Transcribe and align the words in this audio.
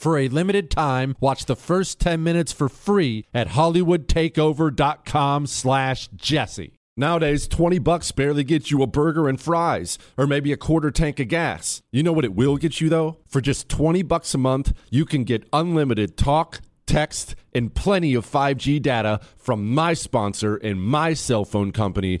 For 0.00 0.16
a 0.16 0.28
limited 0.28 0.70
time, 0.70 1.14
watch 1.20 1.44
the 1.44 1.54
first 1.54 2.00
10 2.00 2.22
minutes 2.22 2.52
for 2.52 2.70
free 2.70 3.26
at 3.34 3.48
hollywoodtakeover.com 3.48 5.46
slash 5.46 6.08
jesse. 6.16 6.78
Nowadays, 6.96 7.46
20 7.46 7.78
bucks 7.80 8.10
barely 8.10 8.42
gets 8.42 8.70
you 8.70 8.82
a 8.82 8.86
burger 8.86 9.28
and 9.28 9.38
fries, 9.38 9.98
or 10.16 10.26
maybe 10.26 10.52
a 10.52 10.56
quarter 10.56 10.90
tank 10.90 11.20
of 11.20 11.28
gas. 11.28 11.82
You 11.92 12.02
know 12.02 12.14
what 12.14 12.24
it 12.24 12.34
will 12.34 12.56
get 12.56 12.80
you 12.80 12.88
though? 12.88 13.18
For 13.26 13.42
just 13.42 13.68
20 13.68 14.02
bucks 14.04 14.32
a 14.32 14.38
month, 14.38 14.72
you 14.88 15.04
can 15.04 15.24
get 15.24 15.46
unlimited 15.52 16.16
talk, 16.16 16.62
text, 16.86 17.34
and 17.52 17.74
plenty 17.74 18.14
of 18.14 18.24
5G 18.24 18.80
data 18.80 19.20
from 19.36 19.68
my 19.68 19.92
sponsor 19.92 20.56
and 20.56 20.82
my 20.82 21.12
cell 21.12 21.44
phone 21.44 21.72
company, 21.72 22.20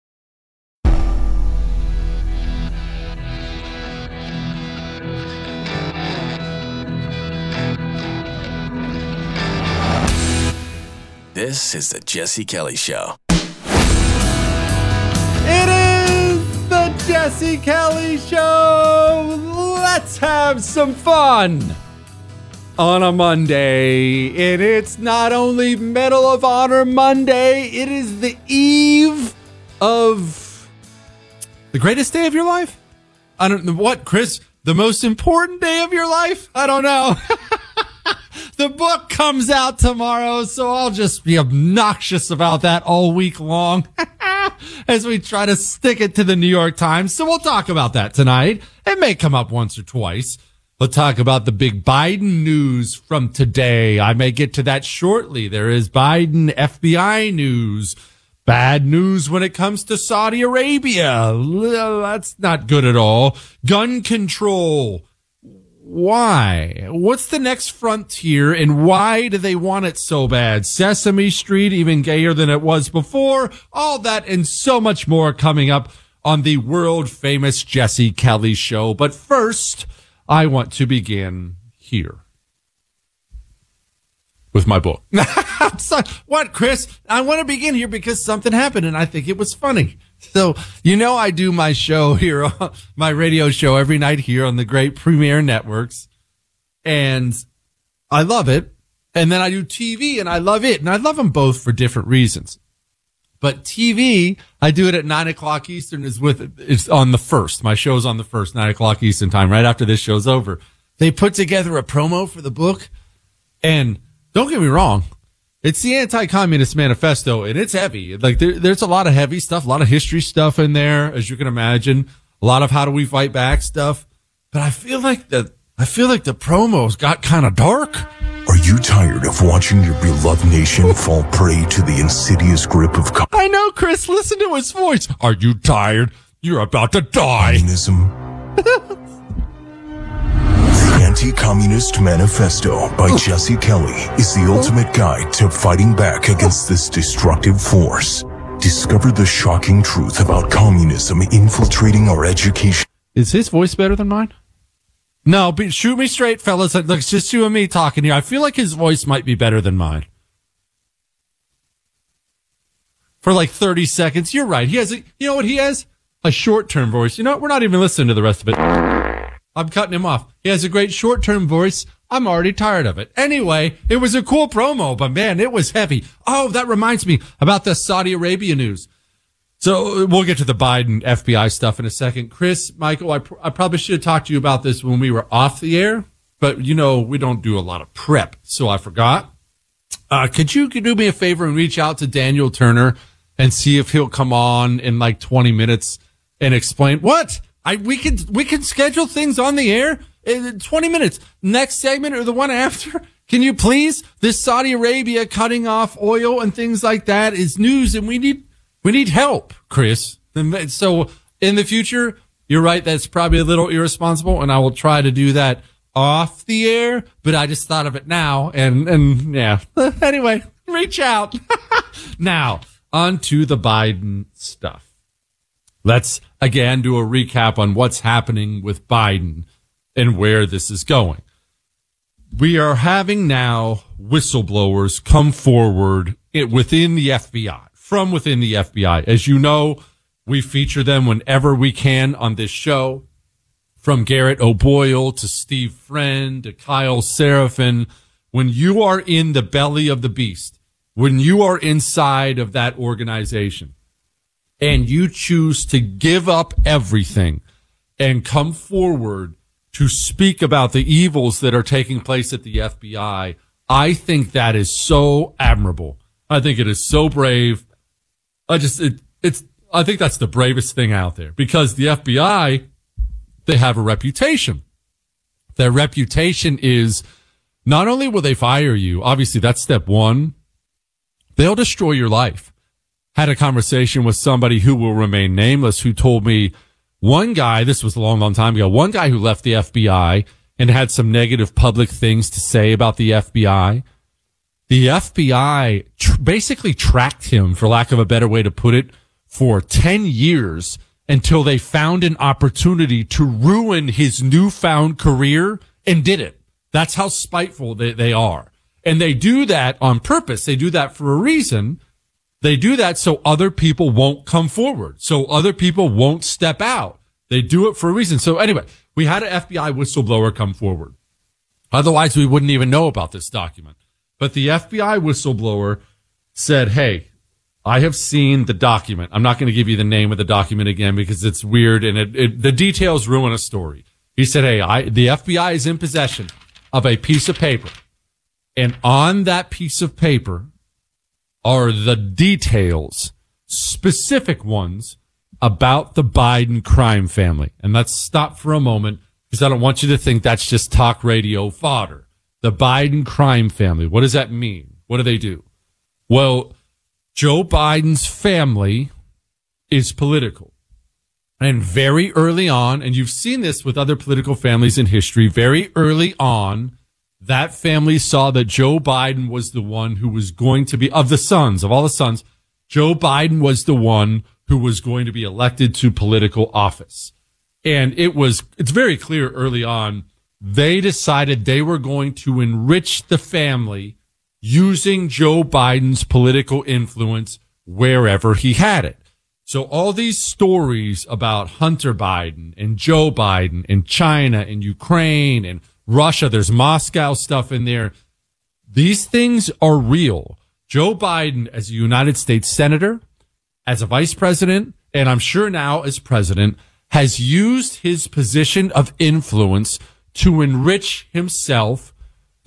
This 11.43 11.73
is 11.73 11.89
the 11.89 11.99
Jesse 11.99 12.45
Kelly 12.45 12.75
Show. 12.75 13.15
It 13.31 13.39
is 15.69 16.69
the 16.69 16.93
Jesse 17.07 17.57
Kelly 17.57 18.19
Show. 18.19 19.39
Let's 19.81 20.19
have 20.19 20.63
some 20.63 20.93
fun 20.93 21.75
on 22.77 23.01
a 23.01 23.11
Monday. 23.11 24.53
And 24.53 24.61
it's 24.61 24.99
not 24.99 25.33
only 25.33 25.75
Medal 25.75 26.27
of 26.27 26.43
Honor 26.43 26.85
Monday, 26.85 27.69
it 27.69 27.89
is 27.89 28.19
the 28.19 28.37
eve 28.45 29.33
of 29.81 30.69
the 31.71 31.79
greatest 31.79 32.13
day 32.13 32.27
of 32.27 32.35
your 32.35 32.45
life. 32.45 32.77
I 33.39 33.47
don't 33.47 33.65
know 33.65 33.73
what, 33.73 34.05
Chris, 34.05 34.41
the 34.63 34.75
most 34.75 35.03
important 35.03 35.59
day 35.59 35.81
of 35.81 35.91
your 35.91 36.07
life? 36.07 36.49
I 36.53 36.67
don't 36.67 36.83
know. 36.83 37.15
the 38.61 38.69
book 38.69 39.09
comes 39.09 39.49
out 39.49 39.79
tomorrow, 39.79 40.43
so 40.43 40.71
I'll 40.71 40.91
just 40.91 41.23
be 41.23 41.39
obnoxious 41.39 42.29
about 42.29 42.61
that 42.61 42.83
all 42.83 43.11
week 43.11 43.39
long 43.39 43.87
as 44.87 45.03
we 45.03 45.17
try 45.17 45.47
to 45.47 45.55
stick 45.55 45.99
it 45.99 46.13
to 46.15 46.23
the 46.23 46.35
New 46.35 46.45
York 46.45 46.77
Times. 46.77 47.15
So 47.15 47.25
we'll 47.25 47.39
talk 47.39 47.69
about 47.69 47.93
that 47.93 48.13
tonight. 48.13 48.61
It 48.85 48.99
may 48.99 49.15
come 49.15 49.33
up 49.33 49.49
once 49.49 49.79
or 49.79 49.83
twice. 49.83 50.37
We'll 50.79 50.89
talk 50.89 51.17
about 51.17 51.45
the 51.45 51.51
big 51.51 51.83
Biden 51.83 52.43
news 52.43 52.93
from 52.93 53.29
today. 53.29 53.99
I 53.99 54.13
may 54.13 54.31
get 54.31 54.53
to 54.53 54.63
that 54.63 54.85
shortly. 54.85 55.47
There 55.47 55.71
is 55.71 55.89
Biden 55.89 56.53
FBI 56.53 57.33
news. 57.33 57.95
Bad 58.45 58.85
news 58.85 59.27
when 59.27 59.41
it 59.41 59.55
comes 59.55 59.83
to 59.85 59.97
Saudi 59.97 60.43
Arabia. 60.43 61.33
That's 61.33 62.37
not 62.37 62.67
good 62.67 62.85
at 62.85 62.95
all. 62.95 63.37
Gun 63.65 64.03
control 64.03 65.03
why? 65.83 66.87
What's 66.89 67.25
the 67.25 67.39
next 67.39 67.69
frontier 67.69 68.53
and 68.53 68.85
why 68.85 69.27
do 69.27 69.37
they 69.39 69.55
want 69.55 69.85
it 69.85 69.97
so 69.97 70.27
bad? 70.27 70.65
Sesame 70.65 71.31
Street, 71.31 71.73
even 71.73 72.03
gayer 72.03 72.33
than 72.35 72.49
it 72.49 72.61
was 72.61 72.89
before. 72.89 73.49
All 73.73 73.97
that 73.99 74.27
and 74.27 74.47
so 74.47 74.79
much 74.79 75.07
more 75.07 75.33
coming 75.33 75.71
up 75.71 75.91
on 76.23 76.43
the 76.43 76.57
world 76.57 77.09
famous 77.09 77.63
Jesse 77.63 78.11
Kelly 78.11 78.53
show. 78.53 78.93
But 78.93 79.15
first, 79.15 79.87
I 80.29 80.45
want 80.45 80.71
to 80.73 80.85
begin 80.85 81.55
here 81.77 82.19
with 84.53 84.67
my 84.67 84.77
book. 84.77 85.03
what, 86.25 86.53
Chris? 86.53 86.99
I 87.09 87.21
want 87.21 87.39
to 87.39 87.45
begin 87.45 87.73
here 87.73 87.87
because 87.87 88.23
something 88.23 88.53
happened 88.53 88.85
and 88.85 88.95
I 88.95 89.05
think 89.05 89.27
it 89.27 89.37
was 89.37 89.55
funny. 89.55 89.97
So, 90.21 90.55
you 90.83 90.95
know, 90.95 91.15
I 91.15 91.31
do 91.31 91.51
my 91.51 91.73
show 91.73 92.13
here, 92.13 92.49
my 92.95 93.09
radio 93.09 93.49
show 93.49 93.75
every 93.75 93.97
night 93.97 94.19
here 94.19 94.45
on 94.45 94.55
the 94.55 94.65
great 94.65 94.95
Premier 94.95 95.41
Networks. 95.41 96.07
And 96.85 97.33
I 98.09 98.21
love 98.23 98.47
it. 98.47 98.73
And 99.13 99.31
then 99.31 99.41
I 99.41 99.49
do 99.49 99.63
TV 99.63 100.19
and 100.19 100.29
I 100.29 100.37
love 100.37 100.63
it. 100.63 100.79
And 100.79 100.89
I 100.89 100.95
love 100.95 101.17
them 101.17 101.29
both 101.31 101.61
for 101.61 101.71
different 101.71 102.07
reasons. 102.07 102.59
But 103.41 103.63
TV, 103.63 104.37
I 104.61 104.69
do 104.71 104.87
it 104.87 104.95
at 104.95 105.03
nine 105.03 105.27
o'clock 105.27 105.69
Eastern 105.69 106.03
is 106.05 106.19
with, 106.19 106.59
it's 106.59 106.87
on 106.87 107.11
the 107.11 107.17
first. 107.17 107.63
My 107.63 107.73
show's 107.73 108.05
on 108.05 108.17
the 108.17 108.23
first, 108.23 108.53
nine 108.53 108.69
o'clock 108.69 109.01
Eastern 109.01 109.31
time, 109.31 109.51
right 109.51 109.65
after 109.65 109.83
this 109.83 109.99
show's 109.99 110.27
over. 110.27 110.59
They 110.99 111.09
put 111.11 111.33
together 111.33 111.75
a 111.77 111.83
promo 111.83 112.29
for 112.29 112.41
the 112.41 112.51
book 112.51 112.87
and 113.63 113.99
don't 114.33 114.49
get 114.49 114.61
me 114.61 114.67
wrong. 114.67 115.03
It's 115.63 115.83
the 115.83 115.95
anti-communist 115.95 116.75
manifesto 116.75 117.43
and 117.43 117.57
it's 117.57 117.73
heavy. 117.73 118.17
Like 118.17 118.39
there, 118.39 118.57
there's 118.57 118.81
a 118.81 118.87
lot 118.87 119.05
of 119.05 119.13
heavy 119.13 119.39
stuff, 119.39 119.65
a 119.65 119.69
lot 119.69 119.81
of 119.81 119.87
history 119.87 120.21
stuff 120.21 120.57
in 120.57 120.73
there, 120.73 121.13
as 121.13 121.29
you 121.29 121.37
can 121.37 121.45
imagine, 121.45 122.09
a 122.41 122.45
lot 122.45 122.63
of 122.63 122.71
how 122.71 122.85
do 122.85 122.91
we 122.91 123.05
fight 123.05 123.31
back 123.31 123.61
stuff. 123.61 124.07
But 124.51 124.63
I 124.63 124.71
feel 124.71 124.99
like 124.99 125.29
the, 125.29 125.53
I 125.77 125.85
feel 125.85 126.07
like 126.07 126.23
the 126.23 126.33
promos 126.33 126.97
got 126.97 127.21
kind 127.21 127.45
of 127.45 127.55
dark. 127.55 127.95
Are 128.47 128.57
you 128.57 128.79
tired 128.79 129.25
of 129.25 129.39
watching 129.43 129.83
your 129.83 129.93
beloved 130.01 130.45
nation 130.47 130.93
fall 130.95 131.23
prey 131.25 131.63
to 131.69 131.81
the 131.83 131.99
insidious 132.01 132.65
grip 132.65 132.97
of 132.97 133.11
I 133.31 133.47
know, 133.47 133.69
Chris. 133.71 134.09
Listen 134.09 134.39
to 134.39 134.55
his 134.55 134.71
voice. 134.71 135.07
Are 135.21 135.33
you 135.33 135.53
tired? 135.53 136.11
You're 136.41 136.61
about 136.61 136.91
to 136.93 137.01
die. 137.01 137.57
communism? 137.57 138.97
the 141.11 141.27
Anti 141.27 141.31
Communist 141.31 141.99
Manifesto 141.99 142.95
by 142.95 143.15
Jesse 143.17 143.57
Kelly 143.57 143.91
is 144.17 144.33
the 144.33 144.45
ultimate 144.47 144.93
guide 144.93 145.31
to 145.33 145.49
fighting 145.49 145.93
back 145.93 146.29
against 146.29 146.69
this 146.69 146.89
destructive 146.89 147.61
force. 147.61 148.23
Discover 148.59 149.11
the 149.11 149.25
shocking 149.25 149.83
truth 149.83 150.21
about 150.21 150.49
communism 150.49 151.21
infiltrating 151.21 152.07
our 152.07 152.25
education. 152.25 152.87
Is 153.13 153.31
his 153.31 153.49
voice 153.49 153.75
better 153.75 153.95
than 153.95 154.07
mine? 154.07 154.33
No, 155.25 155.51
but 155.51 155.73
shoot 155.73 155.97
me 155.97 156.07
straight, 156.07 156.41
fellas. 156.41 156.75
Look, 156.75 156.89
it's 156.89 157.09
just 157.09 157.33
you 157.33 157.45
and 157.45 157.53
me 157.53 157.67
talking 157.67 158.03
here. 158.03 158.13
I 158.13 158.21
feel 158.21 158.41
like 158.41 158.55
his 158.55 158.73
voice 158.73 159.05
might 159.05 159.25
be 159.25 159.35
better 159.35 159.59
than 159.59 159.75
mine. 159.75 160.05
For 163.19 163.33
like 163.33 163.49
30 163.49 163.85
seconds. 163.85 164.33
You're 164.33 164.47
right. 164.47 164.67
He 164.67 164.77
has 164.77 164.91
a, 164.91 165.03
you 165.19 165.27
know 165.27 165.35
what 165.35 165.45
he 165.45 165.57
has? 165.57 165.85
A 166.23 166.31
short 166.31 166.69
term 166.69 166.89
voice. 166.89 167.17
You 167.17 167.23
know 167.23 167.31
what? 167.31 167.41
We're 167.41 167.49
not 167.49 167.63
even 167.63 167.79
listening 167.79 168.07
to 168.07 168.13
the 168.13 168.23
rest 168.23 168.41
of 168.41 168.49
it. 168.49 169.00
I'm 169.55 169.69
cutting 169.69 169.93
him 169.93 170.05
off. 170.05 170.33
He 170.43 170.49
has 170.49 170.63
a 170.63 170.69
great 170.69 170.93
short 170.93 171.23
term 171.23 171.47
voice. 171.47 171.85
I'm 172.09 172.27
already 172.27 172.53
tired 172.53 172.85
of 172.85 172.97
it. 172.97 173.11
Anyway, 173.15 173.77
it 173.89 173.97
was 173.97 174.15
a 174.15 174.23
cool 174.23 174.49
promo, 174.49 174.97
but 174.97 175.11
man, 175.11 175.39
it 175.39 175.51
was 175.51 175.71
heavy. 175.71 176.03
Oh, 176.27 176.49
that 176.49 176.67
reminds 176.67 177.05
me 177.05 177.21
about 177.39 177.63
the 177.63 177.73
Saudi 177.73 178.13
Arabia 178.13 178.55
news. 178.55 178.87
So 179.57 180.05
we'll 180.07 180.23
get 180.23 180.37
to 180.39 180.43
the 180.43 180.55
Biden 180.55 181.03
FBI 181.03 181.51
stuff 181.51 181.79
in 181.79 181.85
a 181.85 181.89
second. 181.89 182.29
Chris, 182.29 182.73
Michael, 182.75 183.11
I, 183.11 183.19
pr- 183.19 183.35
I 183.41 183.49
probably 183.51 183.77
should 183.77 183.93
have 183.93 184.03
talked 184.03 184.27
to 184.27 184.33
you 184.33 184.39
about 184.39 184.63
this 184.63 184.83
when 184.83 184.99
we 184.99 185.11
were 185.11 185.27
off 185.31 185.59
the 185.59 185.77
air, 185.77 186.05
but 186.39 186.65
you 186.65 186.73
know, 186.73 186.99
we 186.99 187.17
don't 187.17 187.41
do 187.41 187.57
a 187.57 187.61
lot 187.61 187.81
of 187.81 187.93
prep. 187.93 188.35
So 188.41 188.67
I 188.67 188.77
forgot. 188.77 189.33
Uh, 190.09 190.27
could 190.27 190.53
you 190.55 190.67
do 190.67 190.95
me 190.95 191.07
a 191.07 191.13
favor 191.13 191.45
and 191.45 191.55
reach 191.55 191.77
out 191.77 191.99
to 191.99 192.07
Daniel 192.07 192.49
Turner 192.49 192.95
and 193.37 193.53
see 193.53 193.77
if 193.77 193.91
he'll 193.91 194.09
come 194.09 194.33
on 194.33 194.79
in 194.79 194.99
like 194.99 195.19
20 195.19 195.51
minutes 195.51 195.99
and 196.39 196.53
explain 196.53 196.99
what 196.99 197.39
I, 197.63 197.75
we 197.75 197.97
can, 197.97 198.17
we 198.29 198.45
can 198.45 198.61
schedule 198.61 199.05
things 199.05 199.37
on 199.37 199.55
the 199.55 199.71
air 199.71 199.99
in 200.23 200.59
20 200.59 200.89
minutes. 200.89 201.19
Next 201.41 201.79
segment 201.79 202.15
or 202.15 202.23
the 202.23 202.33
one 202.33 202.51
after. 202.51 203.01
Can 203.27 203.41
you 203.41 203.53
please? 203.53 204.03
This 204.19 204.41
Saudi 204.41 204.73
Arabia 204.73 205.25
cutting 205.25 205.67
off 205.67 205.97
oil 206.01 206.41
and 206.41 206.53
things 206.53 206.83
like 206.83 207.05
that 207.05 207.33
is 207.33 207.57
news 207.57 207.95
and 207.95 208.07
we 208.07 208.19
need, 208.19 208.43
we 208.83 208.91
need 208.91 209.09
help, 209.09 209.53
Chris. 209.69 210.17
So 210.67 211.09
in 211.39 211.55
the 211.55 211.63
future, 211.63 212.17
you're 212.47 212.61
right. 212.61 212.83
That's 212.83 213.07
probably 213.07 213.39
a 213.39 213.43
little 213.43 213.69
irresponsible 213.69 214.41
and 214.41 214.51
I 214.51 214.59
will 214.59 214.71
try 214.71 215.01
to 215.01 215.11
do 215.11 215.33
that 215.33 215.63
off 215.95 216.45
the 216.45 216.69
air, 216.69 217.03
but 217.23 217.35
I 217.35 217.47
just 217.47 217.67
thought 217.67 217.85
of 217.85 217.95
it 217.95 218.07
now 218.07 218.51
and, 218.53 218.87
and 218.87 219.35
yeah. 219.35 219.59
anyway, 220.01 220.43
reach 220.67 220.99
out. 220.99 221.35
now 222.19 222.61
on 222.93 223.19
to 223.19 223.45
the 223.45 223.57
Biden 223.57 224.25
stuff. 224.33 224.93
Let's 225.83 226.21
again 226.41 226.81
do 226.81 226.97
a 226.97 227.05
recap 227.05 227.57
on 227.57 227.73
what's 227.75 227.99
happening 228.01 228.61
with 228.61 228.87
Biden 228.87 229.45
and 229.95 230.17
where 230.17 230.45
this 230.45 230.71
is 230.71 230.83
going. 230.83 231.21
We 232.37 232.57
are 232.57 232.75
having 232.75 233.27
now 233.27 233.83
whistleblowers 234.01 235.03
come 235.03 235.31
forward 235.31 236.15
within 236.33 236.95
the 236.95 237.09
FBI, 237.09 237.67
from 237.73 238.11
within 238.11 238.39
the 238.39 238.53
FBI. 238.53 239.03
As 239.05 239.27
you 239.27 239.37
know, 239.37 239.83
we 240.25 240.41
feature 240.41 240.83
them 240.83 241.05
whenever 241.05 241.53
we 241.53 241.71
can 241.71 242.15
on 242.15 242.35
this 242.35 242.51
show, 242.51 243.03
from 243.77 244.03
Garrett 244.05 244.39
O'Boyle 244.39 245.11
to 245.11 245.27
Steve 245.27 245.73
Friend 245.73 246.43
to 246.43 246.53
Kyle 246.53 247.01
Seraphin. 247.01 247.87
When 248.29 248.47
you 248.47 248.81
are 248.81 249.01
in 249.01 249.33
the 249.33 249.41
belly 249.41 249.89
of 249.89 250.01
the 250.01 250.09
beast, 250.09 250.57
when 250.93 251.19
you 251.19 251.41
are 251.41 251.57
inside 251.57 252.39
of 252.39 252.53
that 252.53 252.77
organization 252.77 253.75
and 254.61 254.87
you 254.87 255.09
choose 255.09 255.65
to 255.65 255.79
give 255.79 256.29
up 256.29 256.53
everything 256.63 257.41
and 257.97 258.23
come 258.23 258.53
forward 258.53 259.35
to 259.73 259.87
speak 259.87 260.41
about 260.41 260.73
the 260.73 260.93
evils 260.93 261.39
that 261.39 261.55
are 261.55 261.63
taking 261.63 261.99
place 261.99 262.31
at 262.31 262.43
the 262.43 262.57
FBI, 262.57 263.35
I 263.67 263.93
think 263.93 264.31
that 264.31 264.55
is 264.55 264.69
so 264.69 265.33
admirable. 265.39 265.97
I 266.29 266.39
think 266.39 266.59
it 266.59 266.67
is 266.67 266.85
so 266.85 267.09
brave. 267.09 267.65
I 268.47 268.57
just, 268.57 268.79
it, 268.79 269.01
it's, 269.23 269.43
I 269.73 269.83
think 269.83 269.99
that's 269.99 270.17
the 270.17 270.27
bravest 270.27 270.75
thing 270.75 270.91
out 270.91 271.15
there 271.15 271.31
because 271.31 271.75
the 271.75 271.85
FBI, 271.85 272.67
they 273.45 273.57
have 273.57 273.77
a 273.77 273.81
reputation. 273.81 274.63
Their 275.55 275.71
reputation 275.71 276.59
is 276.59 277.03
not 277.65 277.87
only 277.87 278.07
will 278.07 278.21
they 278.21 278.33
fire 278.33 278.75
you, 278.75 279.03
obviously 279.03 279.39
that's 279.39 279.61
step 279.61 279.87
one, 279.87 280.35
they'll 281.35 281.55
destroy 281.55 281.91
your 281.91 282.09
life. 282.09 282.51
Had 283.15 283.29
a 283.29 283.35
conversation 283.35 284.03
with 284.03 284.15
somebody 284.15 284.59
who 284.59 284.75
will 284.75 284.93
remain 284.93 285.35
nameless 285.35 285.81
who 285.81 285.93
told 285.93 286.25
me 286.25 286.53
one 286.99 287.33
guy, 287.33 287.63
this 287.63 287.83
was 287.83 287.95
a 287.95 287.99
long, 287.99 288.19
long 288.19 288.33
time 288.33 288.55
ago, 288.55 288.69
one 288.69 288.91
guy 288.91 289.09
who 289.09 289.17
left 289.17 289.43
the 289.43 289.53
FBI 289.53 290.25
and 290.57 290.69
had 290.69 290.91
some 290.91 291.11
negative 291.11 291.55
public 291.55 291.89
things 291.89 292.29
to 292.29 292.39
say 292.39 292.71
about 292.71 292.97
the 292.97 293.11
FBI. 293.11 293.83
The 294.69 294.87
FBI 294.87 295.85
tr- 295.97 296.21
basically 296.21 296.73
tracked 296.73 297.29
him, 297.29 297.55
for 297.55 297.67
lack 297.67 297.91
of 297.91 297.99
a 297.99 298.05
better 298.05 298.27
way 298.27 298.43
to 298.43 298.51
put 298.51 298.75
it, 298.75 298.91
for 299.25 299.59
10 299.59 300.05
years 300.05 300.77
until 301.09 301.43
they 301.43 301.57
found 301.57 302.03
an 302.03 302.15
opportunity 302.17 303.03
to 303.03 303.25
ruin 303.25 303.87
his 303.87 304.21
newfound 304.21 304.99
career 304.99 305.59
and 305.85 306.05
did 306.05 306.21
it. 306.21 306.39
That's 306.71 306.95
how 306.95 307.07
spiteful 307.07 307.75
they, 307.75 307.91
they 307.91 308.13
are. 308.13 308.51
And 308.83 309.01
they 309.01 309.13
do 309.13 309.45
that 309.47 309.77
on 309.81 309.99
purpose. 309.99 310.45
They 310.45 310.55
do 310.55 310.69
that 310.69 310.95
for 310.95 311.11
a 311.11 311.17
reason. 311.17 311.81
They 312.41 312.57
do 312.57 312.75
that 312.75 312.97
so 312.97 313.21
other 313.23 313.51
people 313.51 313.91
won't 313.91 314.25
come 314.25 314.47
forward. 314.47 315.01
So 315.01 315.25
other 315.25 315.53
people 315.53 315.89
won't 315.89 316.23
step 316.23 316.61
out. 316.61 316.99
They 317.29 317.41
do 317.41 317.69
it 317.69 317.77
for 317.77 317.89
a 317.89 317.93
reason. 317.93 318.19
So 318.19 318.39
anyway, 318.39 318.65
we 318.95 319.05
had 319.05 319.23
an 319.23 319.41
FBI 319.41 319.73
whistleblower 319.73 320.35
come 320.35 320.53
forward. 320.53 320.95
Otherwise, 321.71 322.17
we 322.17 322.25
wouldn't 322.25 322.51
even 322.51 322.69
know 322.69 322.87
about 322.87 323.11
this 323.11 323.29
document. 323.29 323.77
But 324.19 324.33
the 324.33 324.47
FBI 324.47 324.99
whistleblower 324.99 325.81
said, 326.33 326.69
Hey, 326.69 327.07
I 327.63 327.79
have 327.79 327.95
seen 327.95 328.45
the 328.45 328.53
document. 328.53 329.11
I'm 329.13 329.21
not 329.21 329.37
going 329.37 329.47
to 329.47 329.53
give 329.53 329.69
you 329.69 329.77
the 329.77 329.83
name 329.83 330.11
of 330.11 330.17
the 330.17 330.23
document 330.23 330.67
again 330.67 330.95
because 330.95 331.23
it's 331.23 331.43
weird 331.43 331.83
and 331.83 331.97
it, 331.97 332.15
it, 332.15 332.41
the 332.41 332.51
details 332.51 333.07
ruin 333.07 333.31
a 333.31 333.37
story. 333.37 333.85
He 334.15 334.25
said, 334.25 334.43
Hey, 334.43 334.61
I, 334.61 334.83
the 334.89 335.07
FBI 335.07 335.53
is 335.53 335.65
in 335.65 335.77
possession 335.77 336.27
of 336.73 336.85
a 336.85 336.97
piece 336.97 337.29
of 337.29 337.37
paper 337.37 337.69
and 338.57 338.75
on 338.83 339.23
that 339.23 339.49
piece 339.49 339.81
of 339.81 339.95
paper 339.95 340.47
are 341.43 341.71
the 341.71 341.95
details, 341.95 343.13
specific 343.47 344.45
ones 344.45 344.97
about 345.41 345.95
the 345.95 346.03
Biden 346.03 346.63
crime 346.63 347.07
family. 347.07 347.51
And 347.61 347.73
let's 347.73 347.99
stop 347.99 348.37
for 348.37 348.53
a 348.53 348.59
moment 348.59 348.99
because 349.29 349.41
I 349.41 349.49
don't 349.49 349.61
want 349.61 349.81
you 349.81 349.89
to 349.89 349.97
think 349.97 350.23
that's 350.23 350.47
just 350.47 350.71
talk 350.71 351.03
radio 351.03 351.49
fodder. 351.49 352.07
The 352.41 352.51
Biden 352.51 353.05
crime 353.05 353.49
family. 353.49 353.87
What 353.87 354.01
does 354.01 354.13
that 354.13 354.31
mean? 354.31 354.77
What 354.87 354.97
do 354.97 355.03
they 355.03 355.17
do? 355.17 355.43
Well, 356.09 356.53
Joe 357.13 357.43
Biden's 357.43 358.05
family 358.05 358.91
is 359.69 359.93
political. 359.93 360.53
And 361.39 361.63
very 361.63 362.11
early 362.11 362.47
on, 362.47 362.83
and 362.83 362.95
you've 362.95 363.09
seen 363.09 363.41
this 363.41 363.65
with 363.65 363.77
other 363.77 363.95
political 363.95 364.35
families 364.35 364.77
in 364.77 364.87
history, 364.87 365.27
very 365.27 365.71
early 365.75 366.13
on, 366.19 366.77
that 367.21 367.53
family 367.53 367.99
saw 367.99 368.31
that 368.31 368.45
Joe 368.45 368.79
Biden 368.79 369.29
was 369.29 369.51
the 369.51 369.61
one 369.61 369.97
who 369.97 370.09
was 370.09 370.31
going 370.31 370.65
to 370.65 370.77
be, 370.77 370.91
of 370.91 371.09
the 371.09 371.17
sons, 371.17 371.63
of 371.63 371.71
all 371.71 371.83
the 371.83 371.89
sons, 371.89 372.23
Joe 372.67 372.95
Biden 372.95 373.41
was 373.41 373.65
the 373.65 373.75
one 373.75 374.23
who 374.47 374.57
was 374.57 374.81
going 374.81 375.05
to 375.05 375.11
be 375.11 375.23
elected 375.23 375.75
to 375.75 375.91
political 375.91 376.49
office. 376.53 377.13
And 377.63 377.97
it 377.97 378.15
was, 378.15 378.43
it's 378.57 378.71
very 378.71 378.97
clear 378.97 379.29
early 379.29 379.63
on, 379.63 380.05
they 380.39 380.81
decided 380.81 381.45
they 381.45 381.61
were 381.61 381.77
going 381.77 382.15
to 382.15 382.41
enrich 382.41 383.03
the 383.07 383.19
family 383.19 383.97
using 384.41 385.07
Joe 385.07 385.43
Biden's 385.43 386.03
political 386.03 386.63
influence 386.65 387.37
wherever 387.65 388.33
he 388.33 388.53
had 388.53 388.85
it. 388.85 388.97
So 389.43 389.63
all 389.63 389.93
these 389.93 390.23
stories 390.23 391.05
about 391.09 391.49
Hunter 391.59 391.93
Biden 391.93 392.53
and 392.57 392.77
Joe 392.77 393.11
Biden 393.11 393.65
and 393.69 393.85
China 393.85 394.39
and 394.39 394.63
Ukraine 394.63 395.45
and 395.45 395.61
Russia. 395.91 396.29
There's 396.29 396.51
Moscow 396.51 397.13
stuff 397.13 397.51
in 397.51 397.65
there. 397.65 397.93
These 398.67 399.05
things 399.05 399.51
are 399.61 399.77
real. 399.77 400.37
Joe 400.67 400.95
Biden, 400.95 401.47
as 401.49 401.69
a 401.69 401.73
United 401.73 402.15
States 402.15 402.49
Senator, 402.49 403.01
as 403.67 403.81
a 403.81 403.85
vice 403.85 404.13
president, 404.13 404.73
and 404.93 405.09
I'm 405.09 405.19
sure 405.19 405.49
now 405.49 405.81
as 405.81 405.99
president, 405.99 406.57
has 406.91 407.19
used 407.19 407.77
his 407.77 408.07
position 408.07 408.71
of 408.71 408.93
influence 408.99 409.79
to 410.13 410.41
enrich 410.41 411.07
himself 411.11 411.93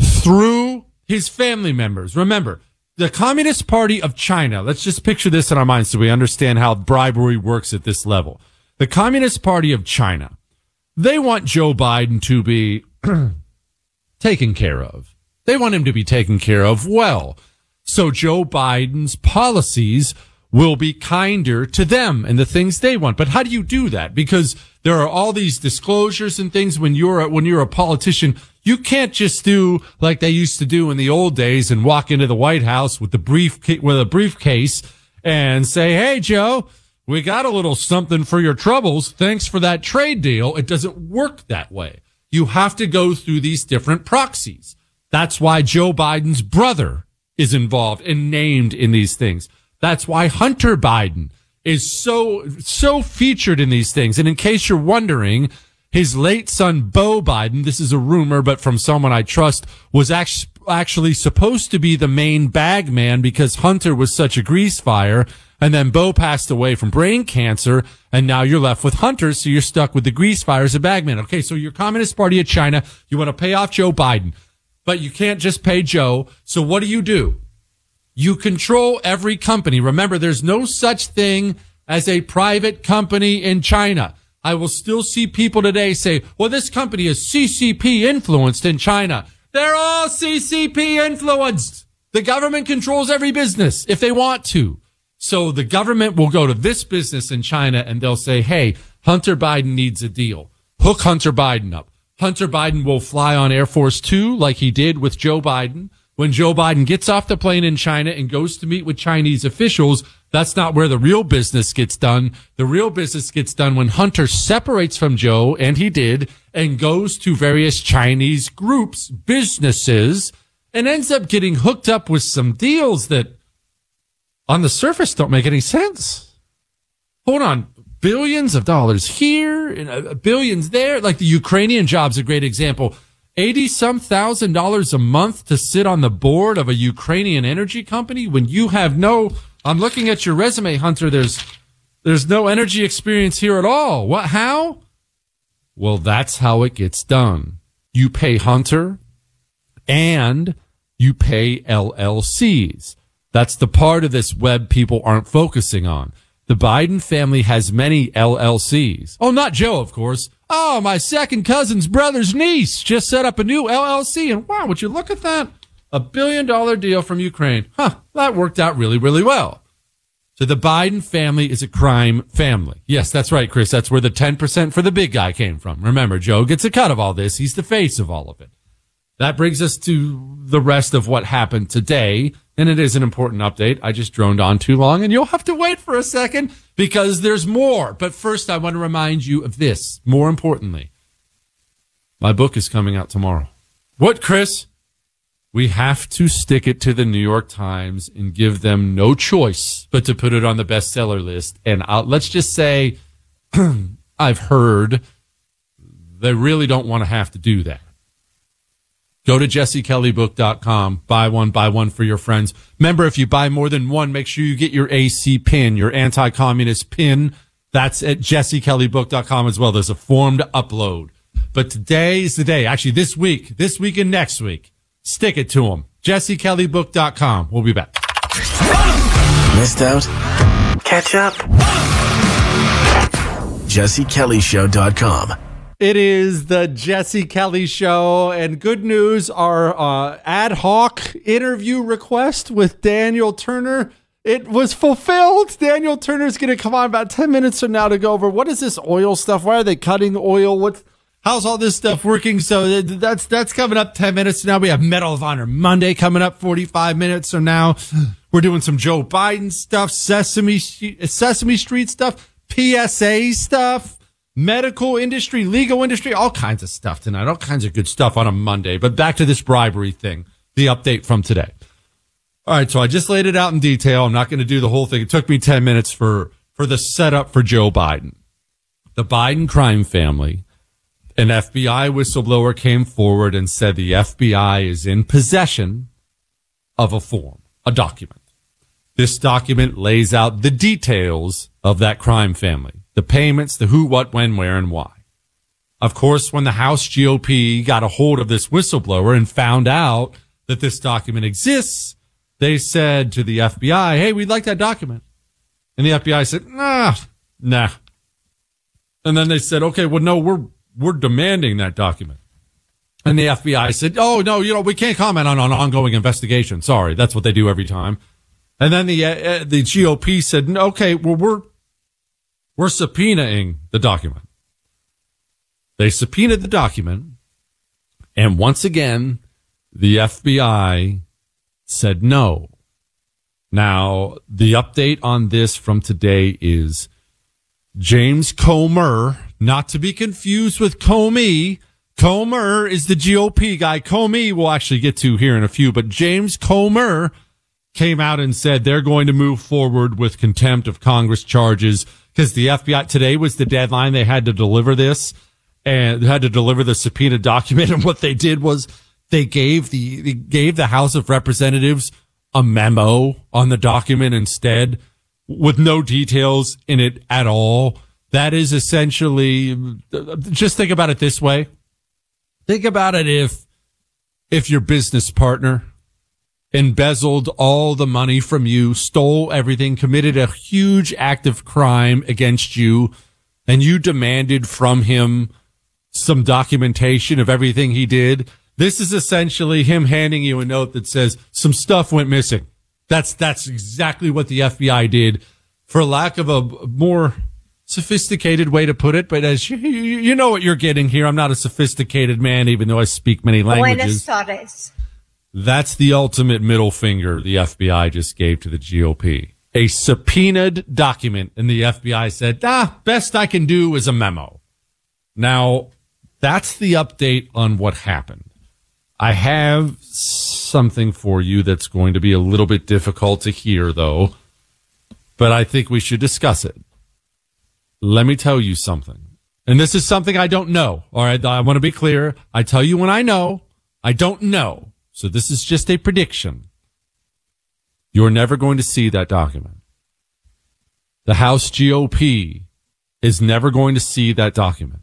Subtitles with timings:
[0.00, 2.16] through his family members.
[2.16, 2.60] Remember,
[2.96, 6.58] the Communist Party of China, let's just picture this in our minds so we understand
[6.58, 8.40] how bribery works at this level.
[8.78, 10.38] The Communist Party of China,
[10.96, 12.84] they want Joe Biden to be
[14.18, 15.14] taken care of.
[15.44, 17.38] They want him to be taken care of well.
[17.82, 20.14] So Joe Biden's policies
[20.54, 23.16] will be kinder to them and the things they want.
[23.16, 24.14] But how do you do that?
[24.14, 28.37] Because there are all these disclosures and things when you're a, when you're a politician.
[28.62, 32.12] You can't just do like they used to do in the old days and walk
[32.12, 34.80] into the White House with the brief with a briefcase
[35.25, 36.68] and say, "Hey, Joe,
[37.04, 39.11] we got a little something for your troubles.
[39.11, 42.00] Thanks for that trade deal." It doesn't work that way.
[42.34, 44.74] You have to go through these different proxies.
[45.12, 47.06] That's why Joe Biden's brother
[47.38, 49.48] is involved and named in these things.
[49.80, 51.30] That's why Hunter Biden
[51.64, 54.18] is so, so featured in these things.
[54.18, 55.48] And in case you're wondering,
[55.92, 60.10] his late son, Beau Biden, this is a rumor, but from someone I trust, was
[60.10, 64.80] actually actually supposed to be the main bag man because Hunter was such a grease
[64.80, 65.26] fire.
[65.61, 67.85] And then Beau passed away from brain cancer.
[68.12, 69.33] And now you're left with Hunter.
[69.33, 71.18] So you're stuck with the grease fire as a bagman.
[71.21, 71.42] Okay.
[71.42, 74.35] So your Communist Party of China, you want to pay off Joe Biden,
[74.85, 76.26] but you can't just pay Joe.
[76.44, 77.40] So what do you do?
[78.14, 79.80] You control every company.
[79.80, 81.56] Remember, there's no such thing
[81.88, 84.14] as a private company in China.
[84.42, 89.26] I will still see people today say, well, this company is CCP influenced in China.
[89.54, 91.87] They're all CCP influenced.
[92.12, 94.80] The government controls every business if they want to.
[95.16, 99.37] So the government will go to this business in China and they'll say, Hey, Hunter
[99.37, 100.50] Biden needs a deal.
[100.80, 101.88] Hook Hunter Biden up.
[102.18, 106.32] Hunter Biden will fly on Air Force Two like he did with Joe Biden when
[106.32, 110.02] Joe Biden gets off the plane in China and goes to meet with Chinese officials,
[110.34, 112.32] that's not where the real business gets done.
[112.56, 117.16] The real business gets done when Hunter separates from Joe, and he did, and goes
[117.18, 120.32] to various Chinese groups, businesses,
[120.72, 123.38] and ends up getting hooked up with some deals that
[124.48, 126.34] on the surface don't make any sense.
[127.26, 127.68] Hold on.
[128.00, 131.00] Billions of dollars here and uh, billions there.
[131.00, 132.96] Like the Ukrainian job's a great example
[133.36, 137.84] 80 some thousand dollars a month to sit on the board of a Ukrainian energy
[137.84, 139.30] company when you have no,
[139.64, 141.09] I'm looking at your resume, Hunter.
[141.09, 141.42] There's,
[142.02, 144.06] there's no energy experience here at all.
[144.06, 144.80] What, how?
[145.75, 147.59] Well, that's how it gets done.
[147.92, 148.99] You pay Hunter
[149.88, 150.54] and
[150.99, 152.97] you pay LLCs.
[153.33, 156.12] That's the part of this web people aren't focusing on.
[156.47, 159.16] The Biden family has many LLCs.
[159.18, 160.28] Oh, not Joe, of course.
[160.50, 164.30] Oh, my second cousin's brother's niece just set up a new LLC.
[164.30, 165.49] And wow, would you look at that?
[165.94, 167.66] A billion dollar deal from Ukraine.
[167.76, 169.62] Huh, that worked out really, really well.
[170.34, 172.82] So the Biden family is a crime family.
[172.88, 173.70] Yes, that's right, Chris.
[173.70, 175.84] That's where the 10% for the big guy came from.
[175.84, 177.36] Remember, Joe gets a cut of all this.
[177.36, 178.50] He's the face of all of it.
[179.20, 182.32] That brings us to the rest of what happened today.
[182.56, 183.78] And it is an important update.
[183.80, 187.20] I just droned on too long and you'll have to wait for a second because
[187.20, 187.92] there's more.
[187.92, 190.00] But first, I want to remind you of this.
[190.04, 190.90] More importantly,
[192.18, 193.46] my book is coming out tomorrow.
[193.96, 194.66] What, Chris?
[195.54, 199.87] We have to stick it to the New York Times and give them no choice
[199.92, 201.61] but to put it on the bestseller list.
[201.64, 202.99] And I'll, let's just say
[204.18, 205.02] I've heard
[206.18, 207.80] they really don't want to have to do that.
[209.25, 212.52] Go to jessekellybook.com, buy one, buy one for your friends.
[212.80, 215.92] Remember, if you buy more than one, make sure you get your AC pin, your
[215.92, 217.32] anti-communist pin.
[217.73, 219.70] That's at jessekellybook.com as well.
[219.70, 221.11] There's a form to upload.
[221.52, 222.66] But today is the day.
[222.66, 224.73] Actually, this week, this week and next week,
[225.04, 225.84] stick it to them.
[226.02, 227.49] jessekellybook.com.
[227.50, 227.94] We'll be back.
[229.56, 230.02] Missed out?
[230.84, 231.34] Catch up.
[233.68, 235.32] jessekellyshow.com.
[235.80, 242.50] It is the Jesse Kelly Show, and good news our uh, ad hoc interview request
[242.50, 243.90] with Daniel Turner.
[244.23, 245.58] It was fulfilled.
[245.58, 248.49] Daniel Turner's going to come on about 10 minutes from now to go over what
[248.49, 249.44] is this oil stuff?
[249.44, 250.58] Why are they cutting oil?
[250.58, 250.82] What's
[251.25, 252.38] how's all this stuff working?
[252.38, 254.59] So uh, that's that's coming up 10 minutes now.
[254.59, 257.76] We have Medal of Honor Monday coming up 45 minutes from now.
[258.33, 263.99] We're doing some Joe Biden stuff, Sesame uh, Sesame Street stuff, PSA stuff
[264.37, 268.26] medical industry, legal industry, all kinds of stuff tonight, all kinds of good stuff on
[268.26, 268.78] a Monday.
[268.78, 271.52] But back to this bribery thing, the update from today.
[272.47, 272.71] All right.
[272.71, 274.04] So I just laid it out in detail.
[274.04, 275.02] I'm not going to do the whole thing.
[275.02, 278.14] It took me 10 minutes for, for the setup for Joe Biden.
[278.95, 280.45] The Biden crime family,
[281.16, 285.88] an FBI whistleblower came forward and said the FBI is in possession
[286.76, 288.21] of a form, a document.
[288.97, 294.12] This document lays out the details of that crime family the payments, the who, what,
[294.12, 294.92] when, where, and why.
[295.80, 300.14] Of course, when the House GOP got a hold of this whistleblower and found out
[300.47, 301.97] that this document exists,
[302.38, 305.02] they said to the FBI, Hey, we'd like that document.
[305.76, 306.94] And the FBI said, nah,
[307.40, 307.71] nah.
[309.04, 310.44] And then they said, okay, well, no, we're,
[310.76, 312.21] we're demanding that document.
[313.07, 316.62] And the FBI said, oh, no, you know, we can't comment on an ongoing investigation.
[316.62, 316.95] Sorry.
[316.95, 317.99] That's what they do every time.
[318.61, 321.43] And then the uh, the GOP said, "Okay, well we're
[322.57, 324.28] we're subpoenaing the document."
[325.76, 327.04] They subpoenaed the document,
[328.14, 329.19] and once again,
[329.73, 331.00] the FBI
[331.64, 332.49] said no.
[333.50, 336.88] Now, the update on this from today is
[337.76, 341.58] James Comer, not to be confused with Comey.
[341.96, 343.80] Comer is the GOP guy.
[343.80, 347.12] Comey we'll actually get to here in a few, but James Comer
[347.74, 352.32] came out and said they're going to move forward with contempt of Congress charges because
[352.32, 353.92] the FBI today was the deadline.
[353.92, 355.12] They had to deliver this
[355.64, 357.70] and had to deliver the subpoena document.
[357.74, 358.68] And what they did was
[359.10, 361.90] they gave the, they gave the House of Representatives
[362.32, 364.78] a memo on the document instead
[365.26, 367.78] with no details in it at all.
[368.14, 369.56] That is essentially,
[370.21, 371.49] just think about it this way.
[372.47, 373.44] Think about it if,
[374.30, 375.64] if your business partner
[376.52, 382.56] embezzled all the money from you, stole everything, committed a huge act of crime against
[382.56, 382.92] you,
[383.49, 385.30] and you demanded from him
[385.90, 388.30] some documentation of everything he did.
[388.56, 392.47] This is essentially him handing you a note that says some stuff went missing.
[392.87, 395.25] That's, that's exactly what the FBI did
[395.64, 397.14] for lack of a more
[397.66, 399.09] sophisticated way to put it.
[399.09, 402.68] But as you, you know what you're getting here, I'm not a sophisticated man, even
[402.68, 404.04] though I speak many languages.
[405.33, 409.33] That's the ultimate middle finger the FBI just gave to the GOP.
[409.54, 414.40] A subpoenaed document, and the FBI said, ah, best I can do is a memo.
[415.16, 415.68] Now,
[416.21, 418.30] that's the update on what happened.
[418.99, 423.73] I have something for you that's going to be a little bit difficult to hear,
[423.73, 424.14] though,
[425.16, 426.56] but I think we should discuss it.
[427.81, 429.19] Let me tell you something.
[429.47, 430.85] And this is something I don't know.
[430.93, 431.23] All right.
[431.25, 432.14] I want to be clear.
[432.33, 433.43] I tell you when I know.
[433.83, 434.73] I don't know.
[434.93, 436.49] So this is just a prediction.
[437.93, 439.59] You're never going to see that document.
[441.04, 442.47] The House GOP
[443.02, 444.81] is never going to see that document.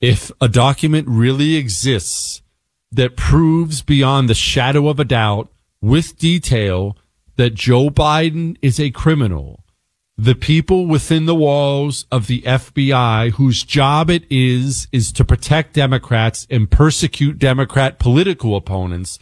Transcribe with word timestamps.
If 0.00 0.30
a 0.40 0.48
document 0.48 1.08
really 1.08 1.56
exists 1.56 2.42
that 2.90 3.16
proves 3.16 3.80
beyond 3.80 4.28
the 4.28 4.34
shadow 4.34 4.88
of 4.88 5.00
a 5.00 5.04
doubt 5.04 5.50
with 5.80 6.18
detail 6.18 6.98
that 7.36 7.54
Joe 7.54 7.88
Biden 7.88 8.56
is 8.60 8.78
a 8.78 8.90
criminal, 8.90 9.61
the 10.22 10.36
people 10.36 10.86
within 10.86 11.26
the 11.26 11.34
walls 11.34 12.06
of 12.12 12.28
the 12.28 12.42
FBI 12.42 13.32
whose 13.32 13.64
job 13.64 14.08
it 14.08 14.22
is, 14.30 14.86
is 14.92 15.10
to 15.10 15.24
protect 15.24 15.72
Democrats 15.72 16.46
and 16.48 16.70
persecute 16.70 17.40
Democrat 17.40 17.98
political 17.98 18.54
opponents, 18.54 19.18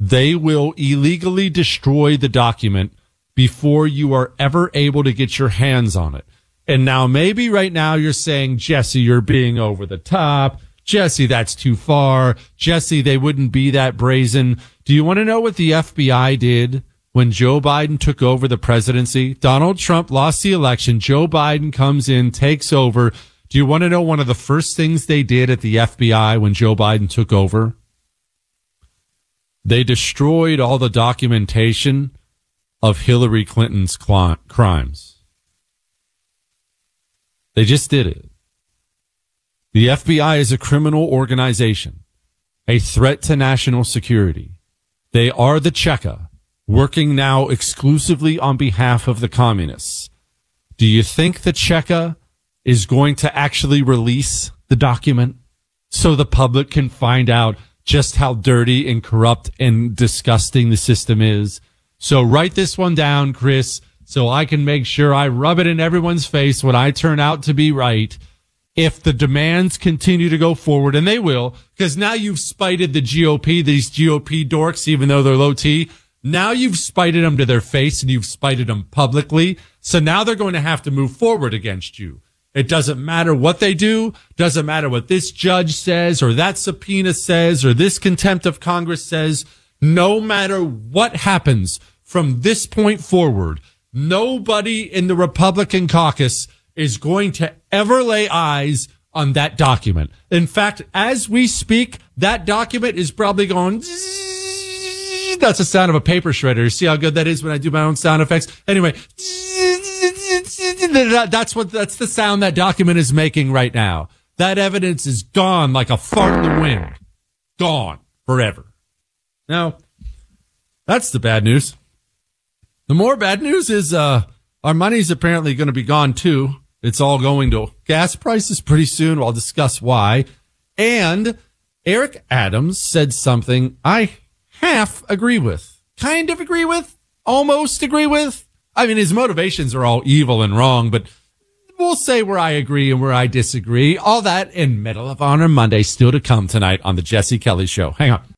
they 0.00 0.34
will 0.34 0.72
illegally 0.78 1.50
destroy 1.50 2.16
the 2.16 2.30
document 2.30 2.94
before 3.34 3.86
you 3.86 4.14
are 4.14 4.32
ever 4.38 4.70
able 4.72 5.04
to 5.04 5.12
get 5.12 5.38
your 5.38 5.50
hands 5.50 5.94
on 5.94 6.14
it. 6.14 6.24
And 6.66 6.82
now 6.82 7.06
maybe 7.06 7.50
right 7.50 7.72
now 7.72 7.92
you're 7.96 8.14
saying, 8.14 8.56
Jesse, 8.56 9.00
you're 9.00 9.20
being 9.20 9.58
over 9.58 9.84
the 9.84 9.98
top. 9.98 10.62
Jesse, 10.82 11.26
that's 11.26 11.54
too 11.54 11.76
far. 11.76 12.36
Jesse, 12.56 13.02
they 13.02 13.18
wouldn't 13.18 13.52
be 13.52 13.70
that 13.72 13.98
brazen. 13.98 14.58
Do 14.86 14.94
you 14.94 15.04
want 15.04 15.18
to 15.18 15.26
know 15.26 15.40
what 15.40 15.56
the 15.56 15.72
FBI 15.72 16.38
did 16.38 16.84
when 17.18 17.32
Joe 17.32 17.60
Biden 17.60 17.98
took 17.98 18.22
over 18.22 18.46
the 18.46 18.56
presidency? 18.56 19.34
Donald 19.34 19.76
Trump 19.76 20.08
lost 20.08 20.40
the 20.44 20.52
election. 20.52 21.00
Joe 21.00 21.26
Biden 21.26 21.72
comes 21.72 22.08
in, 22.08 22.30
takes 22.30 22.72
over. 22.72 23.10
Do 23.48 23.58
you 23.58 23.66
want 23.66 23.82
to 23.82 23.88
know 23.88 24.00
one 24.00 24.20
of 24.20 24.28
the 24.28 24.36
first 24.36 24.76
things 24.76 25.06
they 25.06 25.24
did 25.24 25.50
at 25.50 25.60
the 25.60 25.74
FBI 25.74 26.40
when 26.40 26.54
Joe 26.54 26.76
Biden 26.76 27.10
took 27.10 27.32
over? 27.32 27.74
They 29.64 29.82
destroyed 29.82 30.60
all 30.60 30.78
the 30.78 30.88
documentation 30.88 32.12
of 32.80 33.00
Hillary 33.00 33.44
Clinton's 33.44 33.96
crimes. 33.96 35.24
They 37.56 37.64
just 37.64 37.90
did 37.90 38.06
it. 38.06 38.30
The 39.72 39.88
FBI 39.88 40.38
is 40.38 40.52
a 40.52 40.56
criminal 40.56 41.08
organization, 41.08 42.04
a 42.68 42.78
threat 42.78 43.22
to 43.22 43.34
national 43.34 43.82
security. 43.82 44.52
They 45.10 45.32
are 45.32 45.58
the 45.58 45.72
Cheka, 45.72 46.27
working 46.68 47.16
now 47.16 47.48
exclusively 47.48 48.38
on 48.38 48.56
behalf 48.56 49.08
of 49.08 49.18
the 49.18 49.28
communists. 49.28 50.10
Do 50.76 50.86
you 50.86 51.02
think 51.02 51.40
the 51.40 51.52
Cheka 51.52 52.16
is 52.64 52.86
going 52.86 53.16
to 53.16 53.36
actually 53.36 53.82
release 53.82 54.52
the 54.68 54.76
document 54.76 55.36
so 55.90 56.14
the 56.14 56.26
public 56.26 56.70
can 56.70 56.88
find 56.88 57.28
out 57.28 57.56
just 57.84 58.16
how 58.16 58.34
dirty 58.34 58.88
and 58.88 59.02
corrupt 59.02 59.50
and 59.58 59.96
disgusting 59.96 60.70
the 60.70 60.76
system 60.76 61.20
is? 61.20 61.60
So 61.98 62.22
write 62.22 62.54
this 62.54 62.78
one 62.78 62.94
down, 62.94 63.32
Chris 63.32 63.80
so 64.08 64.26
I 64.26 64.46
can 64.46 64.64
make 64.64 64.86
sure 64.86 65.12
I 65.12 65.28
rub 65.28 65.58
it 65.58 65.66
in 65.66 65.80
everyone's 65.80 66.24
face 66.24 66.64
when 66.64 66.74
I 66.74 66.92
turn 66.92 67.20
out 67.20 67.42
to 67.42 67.52
be 67.52 67.70
right. 67.70 68.16
If 68.74 69.02
the 69.02 69.12
demands 69.12 69.76
continue 69.76 70.30
to 70.30 70.38
go 70.38 70.54
forward, 70.54 70.94
and 70.94 71.06
they 71.06 71.18
will, 71.18 71.54
because 71.76 71.94
now 71.94 72.14
you've 72.14 72.38
spited 72.38 72.94
the 72.94 73.02
GOP, 73.02 73.62
these 73.62 73.90
GOP 73.90 74.48
dorks, 74.48 74.88
even 74.88 75.10
though 75.10 75.22
they're 75.22 75.36
low 75.36 75.52
T. 75.52 75.90
Now 76.30 76.50
you've 76.50 76.76
spited 76.76 77.24
them 77.24 77.36
to 77.36 77.46
their 77.46 77.60
face 77.60 78.02
and 78.02 78.10
you've 78.10 78.24
spited 78.24 78.66
them 78.66 78.84
publicly. 78.90 79.58
So 79.80 79.98
now 79.98 80.24
they're 80.24 80.34
going 80.34 80.54
to 80.54 80.60
have 80.60 80.82
to 80.82 80.90
move 80.90 81.16
forward 81.16 81.54
against 81.54 81.98
you. 81.98 82.22
It 82.54 82.68
doesn't 82.68 83.04
matter 83.04 83.34
what 83.34 83.60
they 83.60 83.74
do. 83.74 84.12
Doesn't 84.36 84.66
matter 84.66 84.88
what 84.88 85.08
this 85.08 85.30
judge 85.30 85.74
says 85.74 86.22
or 86.22 86.32
that 86.34 86.58
subpoena 86.58 87.14
says 87.14 87.64
or 87.64 87.74
this 87.74 87.98
contempt 87.98 88.46
of 88.46 88.60
Congress 88.60 89.04
says. 89.04 89.44
No 89.80 90.20
matter 90.20 90.62
what 90.62 91.16
happens 91.16 91.78
from 92.02 92.40
this 92.40 92.66
point 92.66 93.00
forward, 93.00 93.60
Nobody 93.92 94.82
in 94.82 95.06
the 95.06 95.16
Republican 95.16 95.88
caucus 95.88 96.46
is 96.76 96.98
going 96.98 97.32
to 97.32 97.54
ever 97.72 98.02
lay 98.02 98.28
eyes 98.28 98.86
on 99.14 99.32
that 99.32 99.56
document. 99.56 100.10
In 100.30 100.46
fact, 100.46 100.82
as 100.92 101.28
we 101.28 101.46
speak, 101.46 101.98
that 102.16 102.44
document 102.44 102.98
is 102.98 103.10
probably 103.10 103.46
going. 103.46 103.82
That's 105.40 105.58
the 105.58 105.64
sound 105.64 105.90
of 105.90 105.94
a 105.94 106.00
paper 106.00 106.30
shredder. 106.30 106.72
See 106.72 106.86
how 106.86 106.96
good 106.96 107.14
that 107.14 107.26
is 107.26 107.42
when 107.42 107.52
I 107.52 107.58
do 107.58 107.70
my 107.70 107.82
own 107.82 107.96
sound 107.96 108.22
effects. 108.22 108.46
Anyway, 108.66 108.92
that's 111.30 111.54
what 111.54 111.70
that's 111.70 111.96
the 111.96 112.06
sound 112.06 112.42
that 112.42 112.54
document 112.54 112.98
is 112.98 113.12
making 113.12 113.52
right 113.52 113.72
now. 113.72 114.08
That 114.36 114.58
evidence 114.58 115.06
is 115.06 115.22
gone 115.22 115.72
like 115.72 115.90
a 115.90 115.96
fart 115.96 116.44
in 116.44 116.54
the 116.54 116.60
wind. 116.60 116.94
Gone 117.58 117.98
forever. 118.24 118.72
Now, 119.48 119.78
that's 120.86 121.10
the 121.10 121.18
bad 121.18 121.44
news. 121.44 121.74
The 122.86 122.94
more 122.94 123.16
bad 123.16 123.42
news 123.42 123.68
is 123.68 123.92
uh, 123.92 124.22
our 124.62 124.74
money's 124.74 125.10
apparently 125.10 125.54
going 125.54 125.66
to 125.66 125.72
be 125.72 125.82
gone 125.82 126.14
too. 126.14 126.54
It's 126.82 127.00
all 127.00 127.18
going 127.18 127.50
to 127.50 127.72
gas 127.84 128.14
prices 128.14 128.60
pretty 128.60 128.86
soon. 128.86 129.20
I'll 129.20 129.32
discuss 129.32 129.82
why. 129.82 130.24
And 130.76 131.36
Eric 131.84 132.24
Adams 132.30 132.78
said 132.80 133.12
something 133.12 133.78
I 133.84 134.10
half 134.60 135.02
agree 135.08 135.38
with, 135.38 135.80
kind 135.96 136.30
of 136.30 136.40
agree 136.40 136.64
with, 136.64 136.96
almost 137.24 137.82
agree 137.82 138.06
with. 138.06 138.46
I 138.74 138.86
mean, 138.86 138.96
his 138.96 139.12
motivations 139.12 139.74
are 139.74 139.84
all 139.84 140.02
evil 140.04 140.42
and 140.42 140.56
wrong, 140.56 140.90
but 140.90 141.04
we'll 141.78 141.96
say 141.96 142.22
where 142.22 142.38
I 142.38 142.50
agree 142.50 142.90
and 142.90 143.00
where 143.00 143.12
I 143.12 143.26
disagree. 143.26 143.98
All 143.98 144.22
that 144.22 144.52
in 144.52 144.82
Medal 144.82 145.08
of 145.08 145.20
Honor 145.20 145.48
Monday 145.48 145.82
still 145.82 146.12
to 146.12 146.20
come 146.20 146.46
tonight 146.46 146.80
on 146.84 146.96
the 146.96 147.02
Jesse 147.02 147.38
Kelly 147.38 147.66
Show. 147.66 147.92
Hang 147.92 148.12
on. 148.12 148.37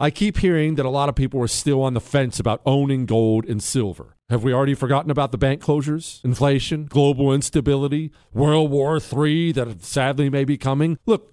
I 0.00 0.10
keep 0.10 0.38
hearing 0.38 0.76
that 0.76 0.86
a 0.86 0.90
lot 0.90 1.08
of 1.08 1.16
people 1.16 1.42
are 1.42 1.48
still 1.48 1.82
on 1.82 1.94
the 1.94 2.00
fence 2.00 2.38
about 2.38 2.62
owning 2.64 3.04
gold 3.04 3.44
and 3.46 3.60
silver. 3.60 4.14
Have 4.30 4.44
we 4.44 4.52
already 4.52 4.74
forgotten 4.74 5.10
about 5.10 5.32
the 5.32 5.38
bank 5.38 5.60
closures, 5.60 6.24
inflation, 6.24 6.86
global 6.86 7.34
instability, 7.34 8.12
World 8.32 8.70
War 8.70 9.00
III 9.00 9.50
that 9.52 9.82
sadly 9.82 10.30
may 10.30 10.44
be 10.44 10.56
coming? 10.56 10.98
Look, 11.04 11.32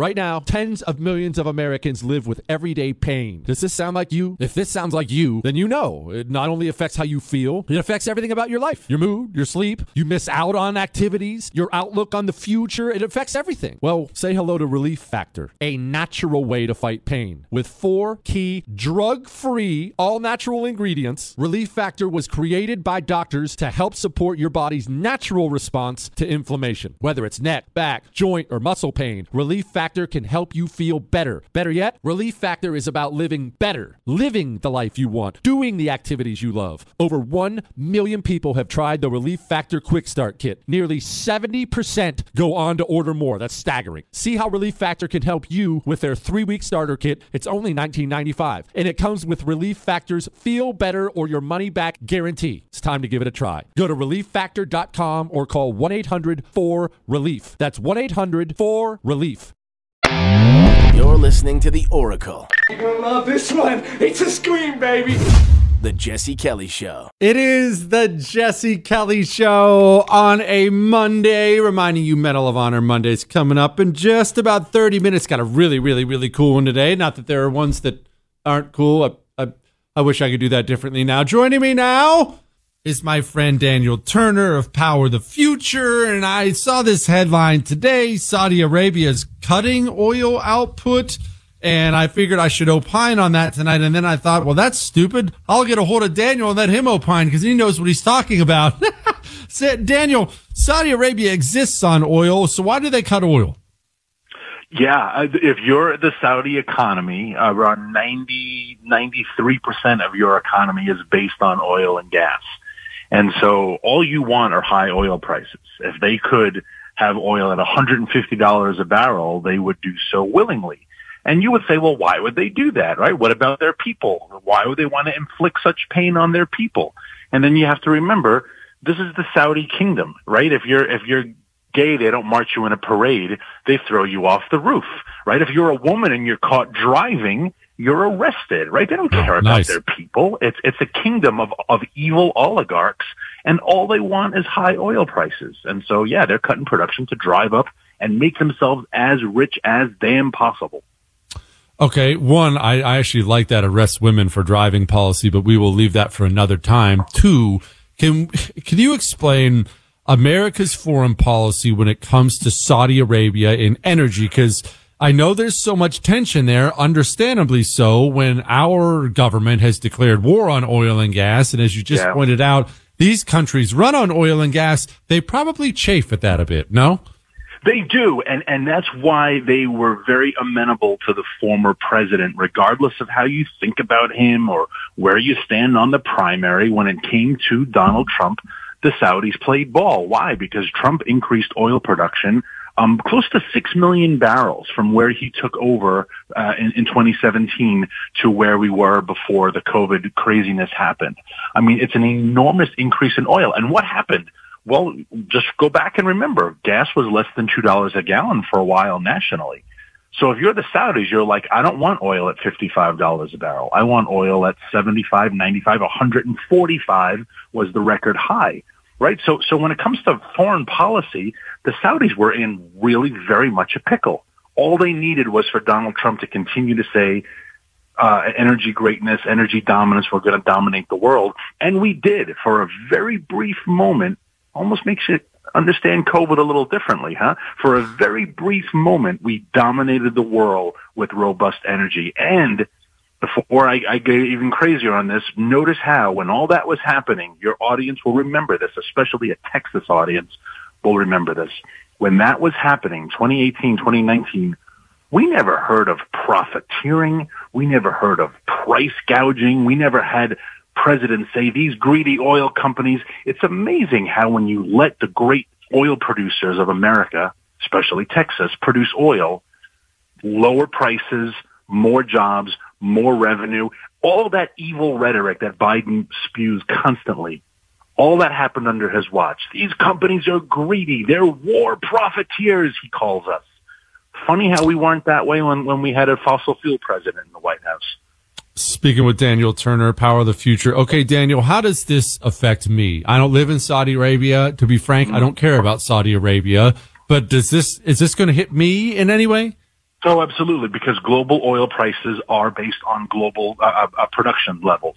Right 0.00 0.16
now, 0.16 0.38
tens 0.38 0.80
of 0.80 0.98
millions 0.98 1.36
of 1.36 1.46
Americans 1.46 2.02
live 2.02 2.26
with 2.26 2.40
everyday 2.48 2.94
pain. 2.94 3.42
Does 3.42 3.60
this 3.60 3.74
sound 3.74 3.94
like 3.94 4.12
you? 4.12 4.38
If 4.40 4.54
this 4.54 4.70
sounds 4.70 4.94
like 4.94 5.10
you, 5.10 5.42
then 5.44 5.56
you 5.56 5.68
know 5.68 6.10
it 6.10 6.30
not 6.30 6.48
only 6.48 6.68
affects 6.68 6.96
how 6.96 7.04
you 7.04 7.20
feel, 7.20 7.66
it 7.68 7.76
affects 7.76 8.08
everything 8.08 8.32
about 8.32 8.48
your 8.48 8.60
life 8.60 8.88
your 8.88 8.98
mood, 8.98 9.36
your 9.36 9.44
sleep, 9.44 9.82
you 9.94 10.06
miss 10.06 10.26
out 10.26 10.54
on 10.54 10.78
activities, 10.78 11.50
your 11.52 11.68
outlook 11.70 12.14
on 12.14 12.24
the 12.24 12.32
future. 12.32 12.90
It 12.90 13.02
affects 13.02 13.36
everything. 13.36 13.78
Well, 13.82 14.08
say 14.14 14.32
hello 14.32 14.56
to 14.56 14.64
Relief 14.64 15.00
Factor, 15.00 15.50
a 15.60 15.76
natural 15.76 16.46
way 16.46 16.66
to 16.66 16.74
fight 16.74 17.04
pain. 17.04 17.44
With 17.50 17.66
four 17.66 18.20
key 18.24 18.64
drug 18.74 19.28
free, 19.28 19.92
all 19.98 20.18
natural 20.18 20.64
ingredients, 20.64 21.34
Relief 21.36 21.68
Factor 21.68 22.08
was 22.08 22.26
created 22.26 22.82
by 22.82 23.00
doctors 23.00 23.54
to 23.56 23.70
help 23.70 23.94
support 23.94 24.38
your 24.38 24.48
body's 24.48 24.88
natural 24.88 25.50
response 25.50 26.08
to 26.16 26.26
inflammation. 26.26 26.94
Whether 27.00 27.26
it's 27.26 27.38
neck, 27.38 27.74
back, 27.74 28.10
joint, 28.12 28.48
or 28.50 28.60
muscle 28.60 28.92
pain, 28.92 29.28
Relief 29.30 29.66
Factor 29.90 30.06
can 30.06 30.22
help 30.22 30.54
you 30.54 30.68
feel 30.68 31.00
better. 31.00 31.42
Better 31.52 31.72
yet, 31.72 31.98
Relief 32.04 32.36
Factor 32.36 32.76
is 32.76 32.86
about 32.86 33.12
living 33.12 33.50
better, 33.58 33.98
living 34.06 34.58
the 34.58 34.70
life 34.70 35.00
you 35.00 35.08
want, 35.08 35.42
doing 35.42 35.78
the 35.78 35.90
activities 35.90 36.42
you 36.42 36.52
love. 36.52 36.86
Over 37.00 37.18
1 37.18 37.62
million 37.76 38.22
people 38.22 38.54
have 38.54 38.68
tried 38.68 39.00
the 39.00 39.10
Relief 39.10 39.40
Factor 39.40 39.80
Quick 39.80 40.06
Start 40.06 40.38
Kit. 40.38 40.62
Nearly 40.68 41.00
70% 41.00 42.22
go 42.36 42.54
on 42.54 42.76
to 42.76 42.84
order 42.84 43.12
more. 43.12 43.36
That's 43.40 43.52
staggering. 43.52 44.04
See 44.12 44.36
how 44.36 44.48
Relief 44.48 44.76
Factor 44.76 45.08
can 45.08 45.22
help 45.22 45.50
you 45.50 45.82
with 45.84 46.02
their 46.02 46.14
three 46.14 46.44
week 46.44 46.62
starter 46.62 46.96
kit. 46.96 47.20
It's 47.32 47.48
only 47.48 47.74
$19.95, 47.74 48.66
and 48.76 48.86
it 48.86 48.96
comes 48.96 49.26
with 49.26 49.42
Relief 49.42 49.76
Factor's 49.76 50.28
Feel 50.32 50.72
Better 50.72 51.10
or 51.10 51.26
Your 51.26 51.40
Money 51.40 51.68
Back 51.68 51.98
guarantee. 52.06 52.62
It's 52.68 52.80
time 52.80 53.02
to 53.02 53.08
give 53.08 53.22
it 53.22 53.26
a 53.26 53.32
try. 53.32 53.64
Go 53.76 53.88
to 53.88 53.94
relieffactor.com 53.96 55.30
or 55.32 55.46
call 55.46 55.72
1 55.72 55.90
800 55.90 56.44
4 56.46 56.92
Relief. 57.08 57.56
That's 57.58 57.80
1 57.80 57.98
800 57.98 58.56
4 58.56 59.00
Relief. 59.02 59.52
You're 61.10 61.18
listening 61.18 61.58
to 61.60 61.72
The 61.72 61.88
Oracle, 61.90 62.46
You're 62.68 62.78
gonna 62.78 63.00
love 63.00 63.26
this 63.26 63.50
one. 63.50 63.82
It's 64.00 64.20
a 64.20 64.30
scream, 64.30 64.78
baby. 64.78 65.14
The 65.82 65.92
Jesse 65.92 66.36
Kelly 66.36 66.68
Show. 66.68 67.10
It 67.18 67.36
is 67.36 67.88
the 67.88 68.06
Jesse 68.06 68.78
Kelly 68.78 69.24
Show 69.24 70.04
on 70.08 70.40
a 70.42 70.70
Monday, 70.70 71.58
reminding 71.58 72.04
you 72.04 72.14
Medal 72.14 72.46
of 72.46 72.56
Honor 72.56 72.80
Mondays 72.80 73.24
coming 73.24 73.58
up 73.58 73.80
in 73.80 73.92
just 73.92 74.38
about 74.38 74.70
30 74.70 75.00
minutes. 75.00 75.26
Got 75.26 75.40
a 75.40 75.44
really, 75.44 75.80
really, 75.80 76.04
really 76.04 76.30
cool 76.30 76.54
one 76.54 76.64
today. 76.64 76.94
Not 76.94 77.16
that 77.16 77.26
there 77.26 77.42
are 77.42 77.50
ones 77.50 77.80
that 77.80 78.06
aren't 78.46 78.70
cool. 78.70 79.18
I, 79.36 79.42
I, 79.42 79.52
I 79.96 80.02
wish 80.02 80.22
I 80.22 80.30
could 80.30 80.38
do 80.38 80.48
that 80.50 80.68
differently 80.68 81.02
now. 81.02 81.24
Joining 81.24 81.60
me 81.60 81.74
now 81.74 82.38
is 82.82 83.04
my 83.04 83.20
friend 83.20 83.60
Daniel 83.60 83.98
Turner 83.98 84.56
of 84.56 84.72
Power 84.72 85.10
the 85.10 85.20
Future. 85.20 86.06
And 86.06 86.24
I 86.24 86.52
saw 86.52 86.80
this 86.80 87.06
headline 87.06 87.60
today 87.60 88.16
Saudi 88.16 88.62
Arabia's 88.62 89.26
cutting 89.42 89.86
oil 89.86 90.40
output. 90.40 91.18
And 91.60 91.94
I 91.94 92.06
figured 92.06 92.38
I 92.38 92.48
should 92.48 92.70
opine 92.70 93.18
on 93.18 93.32
that 93.32 93.52
tonight. 93.52 93.82
And 93.82 93.94
then 93.94 94.06
I 94.06 94.16
thought, 94.16 94.46
well, 94.46 94.54
that's 94.54 94.78
stupid. 94.78 95.34
I'll 95.46 95.66
get 95.66 95.76
a 95.76 95.84
hold 95.84 96.02
of 96.02 96.14
Daniel 96.14 96.48
and 96.48 96.56
let 96.56 96.70
him 96.70 96.88
opine 96.88 97.26
because 97.26 97.42
he 97.42 97.52
knows 97.52 97.78
what 97.78 97.86
he's 97.86 98.00
talking 98.00 98.40
about. 98.40 98.82
Daniel, 99.84 100.32
Saudi 100.54 100.92
Arabia 100.92 101.34
exists 101.34 101.82
on 101.82 102.02
oil. 102.02 102.46
So 102.46 102.62
why 102.62 102.78
do 102.78 102.88
they 102.88 103.02
cut 103.02 103.22
oil? 103.22 103.58
Yeah, 104.70 104.96
uh, 104.96 105.26
if 105.34 105.58
you're 105.58 105.98
the 105.98 106.12
Saudi 106.22 106.56
economy, 106.56 107.34
around 107.36 107.92
90, 107.92 108.78
93% 108.90 110.06
of 110.06 110.14
your 110.14 110.38
economy 110.38 110.84
is 110.84 110.96
based 111.10 111.42
on 111.42 111.60
oil 111.60 111.98
and 111.98 112.10
gas. 112.10 112.40
And 113.10 113.32
so 113.40 113.78
all 113.82 114.04
you 114.04 114.22
want 114.22 114.54
are 114.54 114.60
high 114.60 114.90
oil 114.90 115.18
prices. 115.18 115.58
If 115.80 116.00
they 116.00 116.18
could 116.18 116.62
have 116.94 117.16
oil 117.16 117.50
at 117.52 117.58
$150 117.58 118.80
a 118.80 118.84
barrel, 118.84 119.40
they 119.40 119.58
would 119.58 119.80
do 119.80 119.94
so 120.10 120.22
willingly. 120.22 120.86
And 121.24 121.42
you 121.42 121.50
would 121.50 121.62
say, 121.68 121.78
well, 121.78 121.96
why 121.96 122.18
would 122.18 122.34
they 122.34 122.48
do 122.48 122.72
that, 122.72 122.98
right? 122.98 123.18
What 123.18 123.30
about 123.30 123.60
their 123.60 123.72
people? 123.72 124.40
Why 124.44 124.64
would 124.66 124.78
they 124.78 124.86
want 124.86 125.08
to 125.08 125.14
inflict 125.14 125.58
such 125.62 125.88
pain 125.90 126.16
on 126.16 126.32
their 126.32 126.46
people? 126.46 126.94
And 127.32 127.44
then 127.44 127.56
you 127.56 127.66
have 127.66 127.80
to 127.82 127.90
remember, 127.90 128.48
this 128.82 128.96
is 128.96 129.14
the 129.16 129.26
Saudi 129.34 129.66
kingdom, 129.66 130.14
right? 130.26 130.52
If 130.52 130.64
you're, 130.64 130.88
if 130.88 131.02
you're 131.02 131.24
gay, 131.74 131.96
they 131.96 132.10
don't 132.10 132.26
march 132.26 132.50
you 132.56 132.66
in 132.66 132.72
a 132.72 132.76
parade. 132.76 133.38
They 133.66 133.78
throw 133.86 134.04
you 134.04 134.26
off 134.26 134.42
the 134.50 134.58
roof, 134.58 134.84
right? 135.26 135.42
If 135.42 135.50
you're 135.50 135.70
a 135.70 135.74
woman 135.74 136.12
and 136.12 136.26
you're 136.26 136.38
caught 136.38 136.72
driving, 136.72 137.52
you're 137.80 138.10
arrested, 138.10 138.68
right? 138.68 138.88
They 138.88 138.96
don't 138.96 139.12
oh, 139.14 139.22
care 139.24 139.38
about 139.38 139.56
Nice. 139.58 139.68
their 139.68 139.80
people. 139.80 140.36
It's, 140.42 140.58
it's 140.62 140.76
a 140.80 140.86
kingdom 140.86 141.40
of, 141.40 141.52
of 141.68 141.80
evil 141.94 142.32
oligarchs 142.36 143.06
and 143.44 143.58
all 143.60 143.86
they 143.86 144.00
want 144.00 144.36
is 144.36 144.44
high 144.44 144.76
oil 144.76 145.06
prices. 145.06 145.56
And 145.64 145.82
so, 145.86 146.04
yeah, 146.04 146.26
they're 146.26 146.38
cutting 146.38 146.66
production 146.66 147.06
to 147.06 147.14
drive 147.14 147.54
up 147.54 147.66
and 147.98 148.18
make 148.18 148.38
themselves 148.38 148.86
as 148.92 149.24
rich 149.24 149.58
as 149.64 149.88
damn 149.98 150.30
possible. 150.30 150.82
Okay, 151.80 152.16
one, 152.16 152.58
I, 152.58 152.82
I 152.82 152.98
actually 152.98 153.22
like 153.22 153.48
that 153.48 153.64
arrest 153.64 154.02
women 154.02 154.28
for 154.28 154.42
driving 154.42 154.86
policy, 154.86 155.30
but 155.30 155.40
we 155.42 155.56
will 155.56 155.72
leave 155.72 155.94
that 155.94 156.12
for 156.12 156.26
another 156.26 156.58
time. 156.58 157.04
Two, 157.14 157.60
can 157.96 158.26
can 158.26 158.78
you 158.78 158.92
explain 158.92 159.66
America's 160.04 160.74
foreign 160.74 161.14
policy 161.14 161.72
when 161.72 161.88
it 161.88 162.02
comes 162.02 162.38
to 162.40 162.50
Saudi 162.50 162.98
Arabia 162.98 163.54
in 163.54 163.78
energy? 163.82 164.28
Because 164.28 164.62
I 165.02 165.12
know 165.12 165.32
there's 165.32 165.56
so 165.56 165.74
much 165.74 166.02
tension 166.02 166.44
there, 166.44 166.78
understandably 166.78 167.62
so, 167.62 168.04
when 168.04 168.42
our 168.46 169.08
government 169.08 169.62
has 169.62 169.78
declared 169.78 170.22
war 170.22 170.50
on 170.50 170.62
oil 170.62 171.00
and 171.00 171.12
gas. 171.14 171.54
And 171.54 171.62
as 171.62 171.74
you 171.74 171.82
just 171.82 172.04
Yeah. 172.04 172.12
pointed 172.12 172.40
out, 172.40 172.68
these 172.98 173.24
countries 173.24 173.72
run 173.72 173.94
on 173.94 174.10
oil 174.10 174.42
and 174.42 174.52
gas. 174.52 174.86
They 175.08 175.22
probably 175.22 175.72
chafe 175.72 176.12
at 176.12 176.20
that 176.20 176.38
a 176.38 176.44
bit, 176.44 176.70
no? 176.70 177.00
They 177.64 177.80
do, 177.80 178.22
and 178.22 178.42
and 178.46 178.66
that's 178.66 178.92
why 178.94 179.40
they 179.40 179.66
were 179.66 180.02
very 180.06 180.34
amenable 180.40 180.98
to 181.06 181.12
the 181.12 181.24
former 181.40 181.74
president, 181.74 182.34
regardless 182.38 182.94
of 183.00 183.08
how 183.10 183.24
you 183.24 183.44
think 183.58 183.80
about 183.80 184.12
him 184.14 184.48
or 184.48 184.66
where 184.96 185.18
you 185.18 185.34
stand 185.44 185.76
on 185.76 185.90
the 185.90 185.98
primary. 185.98 186.70
When 186.70 186.86
it 186.86 187.02
came 187.02 187.36
to 187.50 187.66
Donald 187.66 188.08
Trump, 188.08 188.40
the 188.82 188.92
Saudis 188.92 189.38
played 189.40 189.72
ball. 189.74 190.06
Why? 190.06 190.36
Because 190.36 190.70
Trump 190.70 191.02
increased 191.06 191.52
oil 191.56 191.80
production. 191.80 192.42
Um, 192.78 192.98
close 193.04 193.28
to 193.30 193.42
six 193.52 193.74
million 193.74 194.18
barrels 194.18 194.68
from 194.74 194.94
where 194.94 195.10
he 195.10 195.30
took 195.30 195.56
over 195.58 196.08
uh, 196.34 196.54
in, 196.58 196.72
in 196.76 196.84
2017 196.86 197.86
to 198.22 198.30
where 198.30 198.58
we 198.58 198.70
were 198.70 199.02
before 199.02 199.52
the 199.52 199.60
COVID 199.60 200.14
craziness 200.14 200.70
happened. 200.74 201.16
I 201.54 201.60
mean, 201.60 201.80
it's 201.80 201.94
an 201.94 202.04
enormous 202.04 202.70
increase 202.78 203.18
in 203.18 203.26
oil. 203.26 203.52
And 203.52 203.70
what 203.70 203.84
happened? 203.84 204.30
Well, 204.64 204.94
just 205.28 205.46
go 205.58 205.68
back 205.68 205.98
and 205.98 206.06
remember, 206.06 206.56
gas 206.64 206.88
was 206.94 207.06
less 207.06 207.26
than 207.36 207.48
$2 207.48 207.94
a 207.96 208.02
gallon 208.02 208.44
for 208.50 208.58
a 208.58 208.64
while 208.64 209.00
nationally. 209.00 209.64
So 210.18 210.32
if 210.32 210.38
you're 210.38 210.54
the 210.54 210.64
Saudis, 210.74 211.10
you're 211.10 211.24
like, 211.24 211.46
I 211.50 211.62
don't 211.62 211.78
want 211.78 212.02
oil 212.02 212.28
at 212.28 212.36
$55 212.38 213.34
a 213.34 213.38
barrel. 213.38 213.70
I 213.72 213.84
want 213.84 214.08
oil 214.08 214.44
at 214.46 214.56
75, 214.72 215.32
95, 215.32 215.80
145 215.80 217.26
was 217.52 217.72
the 217.72 217.80
record 217.80 218.16
high, 218.16 218.62
right? 218.98 219.18
So, 219.24 219.40
so 219.48 219.56
when 219.56 219.70
it 219.70 219.78
comes 219.78 220.02
to 220.02 220.20
foreign 220.36 220.66
policy, 220.66 221.34
the 221.64 221.72
Saudis 221.82 222.16
were 222.16 222.32
in 222.32 222.70
really 222.76 223.10
very 223.10 223.50
much 223.50 223.76
a 223.76 223.80
pickle. 223.80 224.24
All 224.54 224.78
they 224.78 224.92
needed 224.92 225.28
was 225.28 225.48
for 225.48 225.60
Donald 225.60 225.96
Trump 225.96 226.20
to 226.20 226.26
continue 226.26 226.76
to 226.76 226.84
say, 226.92 227.24
uh, 227.98 228.22
energy 228.36 228.72
greatness, 228.72 229.20
energy 229.28 229.60
dominance, 229.60 230.06
we're 230.10 230.20
going 230.20 230.38
to 230.38 230.44
dominate 230.44 230.88
the 230.88 230.96
world. 230.96 231.34
And 231.60 231.80
we 231.80 231.92
did 231.92 232.34
for 232.42 232.62
a 232.62 232.68
very 232.88 233.18
brief 233.18 233.56
moment, 233.66 234.18
almost 234.54 234.86
makes 234.86 235.06
you 235.08 235.20
understand 235.54 236.06
COVID 236.06 236.38
a 236.38 236.42
little 236.42 236.64
differently, 236.64 237.14
huh? 237.14 237.34
For 237.60 237.76
a 237.76 237.82
very 237.82 238.24
brief 238.24 238.72
moment, 238.72 239.22
we 239.22 239.44
dominated 239.52 240.14
the 240.14 240.22
world 240.22 240.74
with 240.94 241.12
robust 241.12 241.58
energy. 241.66 242.12
And 242.16 242.66
before 243.20 243.68
I, 243.68 243.82
I 243.88 243.98
get 243.98 244.14
even 244.14 244.50
crazier 244.50 244.94
on 244.94 245.08
this, 245.08 245.22
notice 245.36 245.78
how 245.82 246.12
when 246.12 246.30
all 246.30 246.46
that 246.48 246.66
was 246.66 246.78
happening, 246.82 247.36
your 247.40 247.56
audience 247.60 248.02
will 248.04 248.14
remember 248.14 248.56
this, 248.56 248.70
especially 248.78 249.30
a 249.30 249.36
Texas 249.52 249.84
audience 249.90 250.30
will 250.82 250.96
remember 250.96 251.34
this. 251.34 251.50
When 251.98 252.18
that 252.18 252.40
was 252.40 252.54
happening, 252.54 253.10
2018, 253.10 253.76
2019, 253.76 254.56
we 255.10 255.26
never 255.26 255.58
heard 255.58 255.88
of 255.88 255.98
profiteering. 256.12 257.28
We 257.52 257.66
never 257.66 257.90
heard 257.90 258.20
of 258.20 258.32
price 258.46 258.92
gouging. 259.06 259.64
We 259.64 259.74
never 259.74 260.00
had 260.02 260.36
presidents 260.74 261.30
say 261.34 261.50
these 261.50 261.74
greedy 261.74 262.18
oil 262.18 262.48
companies. 262.48 263.00
It's 263.26 263.42
amazing 263.42 264.06
how 264.06 264.30
when 264.30 264.46
you 264.46 264.64
let 264.64 264.98
the 265.00 265.08
great 265.08 265.48
oil 265.74 265.96
producers 265.96 266.58
of 266.58 266.68
America, 266.68 267.32
especially 267.60 268.06
Texas, 268.06 268.50
produce 268.62 268.92
oil, 268.98 269.42
lower 270.22 270.66
prices, 270.66 271.34
more 271.68 272.02
jobs, 272.02 272.56
more 272.80 273.14
revenue, 273.14 273.68
all 274.02 274.30
that 274.30 274.50
evil 274.56 274.98
rhetoric 274.98 275.40
that 275.40 275.58
Biden 275.58 276.08
spews 276.26 276.62
constantly. 276.68 277.42
All 278.00 278.16
that 278.18 278.32
happened 278.32 278.66
under 278.66 278.88
his 278.88 279.12
watch. 279.12 279.42
These 279.52 279.74
companies 279.74 280.26
are 280.26 280.40
greedy. 280.40 281.04
They're 281.06 281.26
war 281.26 281.76
profiteers, 281.76 282.74
he 282.82 282.88
calls 282.88 283.26
us. 283.28 283.42
Funny 284.26 284.48
how 284.48 284.64
we 284.64 284.74
weren't 284.74 285.04
that 285.04 285.26
way 285.26 285.42
when, 285.42 285.66
when 285.66 285.82
we 285.82 285.92
had 285.92 286.08
a 286.08 286.16
fossil 286.16 286.54
fuel 286.62 286.78
president 286.80 287.26
in 287.26 287.32
the 287.34 287.38
White 287.40 287.62
House. 287.62 287.96
Speaking 288.54 289.04
with 289.04 289.18
Daniel 289.18 289.52
Turner, 289.52 289.92
Power 289.92 290.20
of 290.20 290.26
the 290.26 290.32
Future. 290.32 290.74
Okay, 290.74 291.04
Daniel, 291.04 291.42
how 291.42 291.60
does 291.60 291.84
this 291.84 292.18
affect 292.22 292.70
me? 292.70 293.02
I 293.04 293.18
don't 293.18 293.34
live 293.34 293.50
in 293.50 293.60
Saudi 293.60 293.92
Arabia. 293.92 294.52
To 294.52 294.66
be 294.66 294.78
frank, 294.78 295.10
I 295.10 295.20
don't 295.20 295.36
care 295.36 295.58
about 295.58 295.82
Saudi 295.82 296.14
Arabia. 296.14 296.74
But 297.06 297.28
does 297.28 297.50
this 297.50 297.80
is 297.80 297.98
this 297.98 298.14
going 298.14 298.28
to 298.28 298.34
hit 298.34 298.50
me 298.50 298.96
in 298.96 299.10
any 299.10 299.26
way? 299.26 299.58
Oh, 300.06 300.22
absolutely, 300.22 300.68
because 300.68 300.98
global 301.00 301.42
oil 301.44 301.68
prices 301.68 302.22
are 302.30 302.50
based 302.50 302.82
on 302.86 303.08
global 303.10 303.56
uh, 303.60 303.88
uh, 303.98 304.06
production 304.10 304.62
levels. 304.62 304.96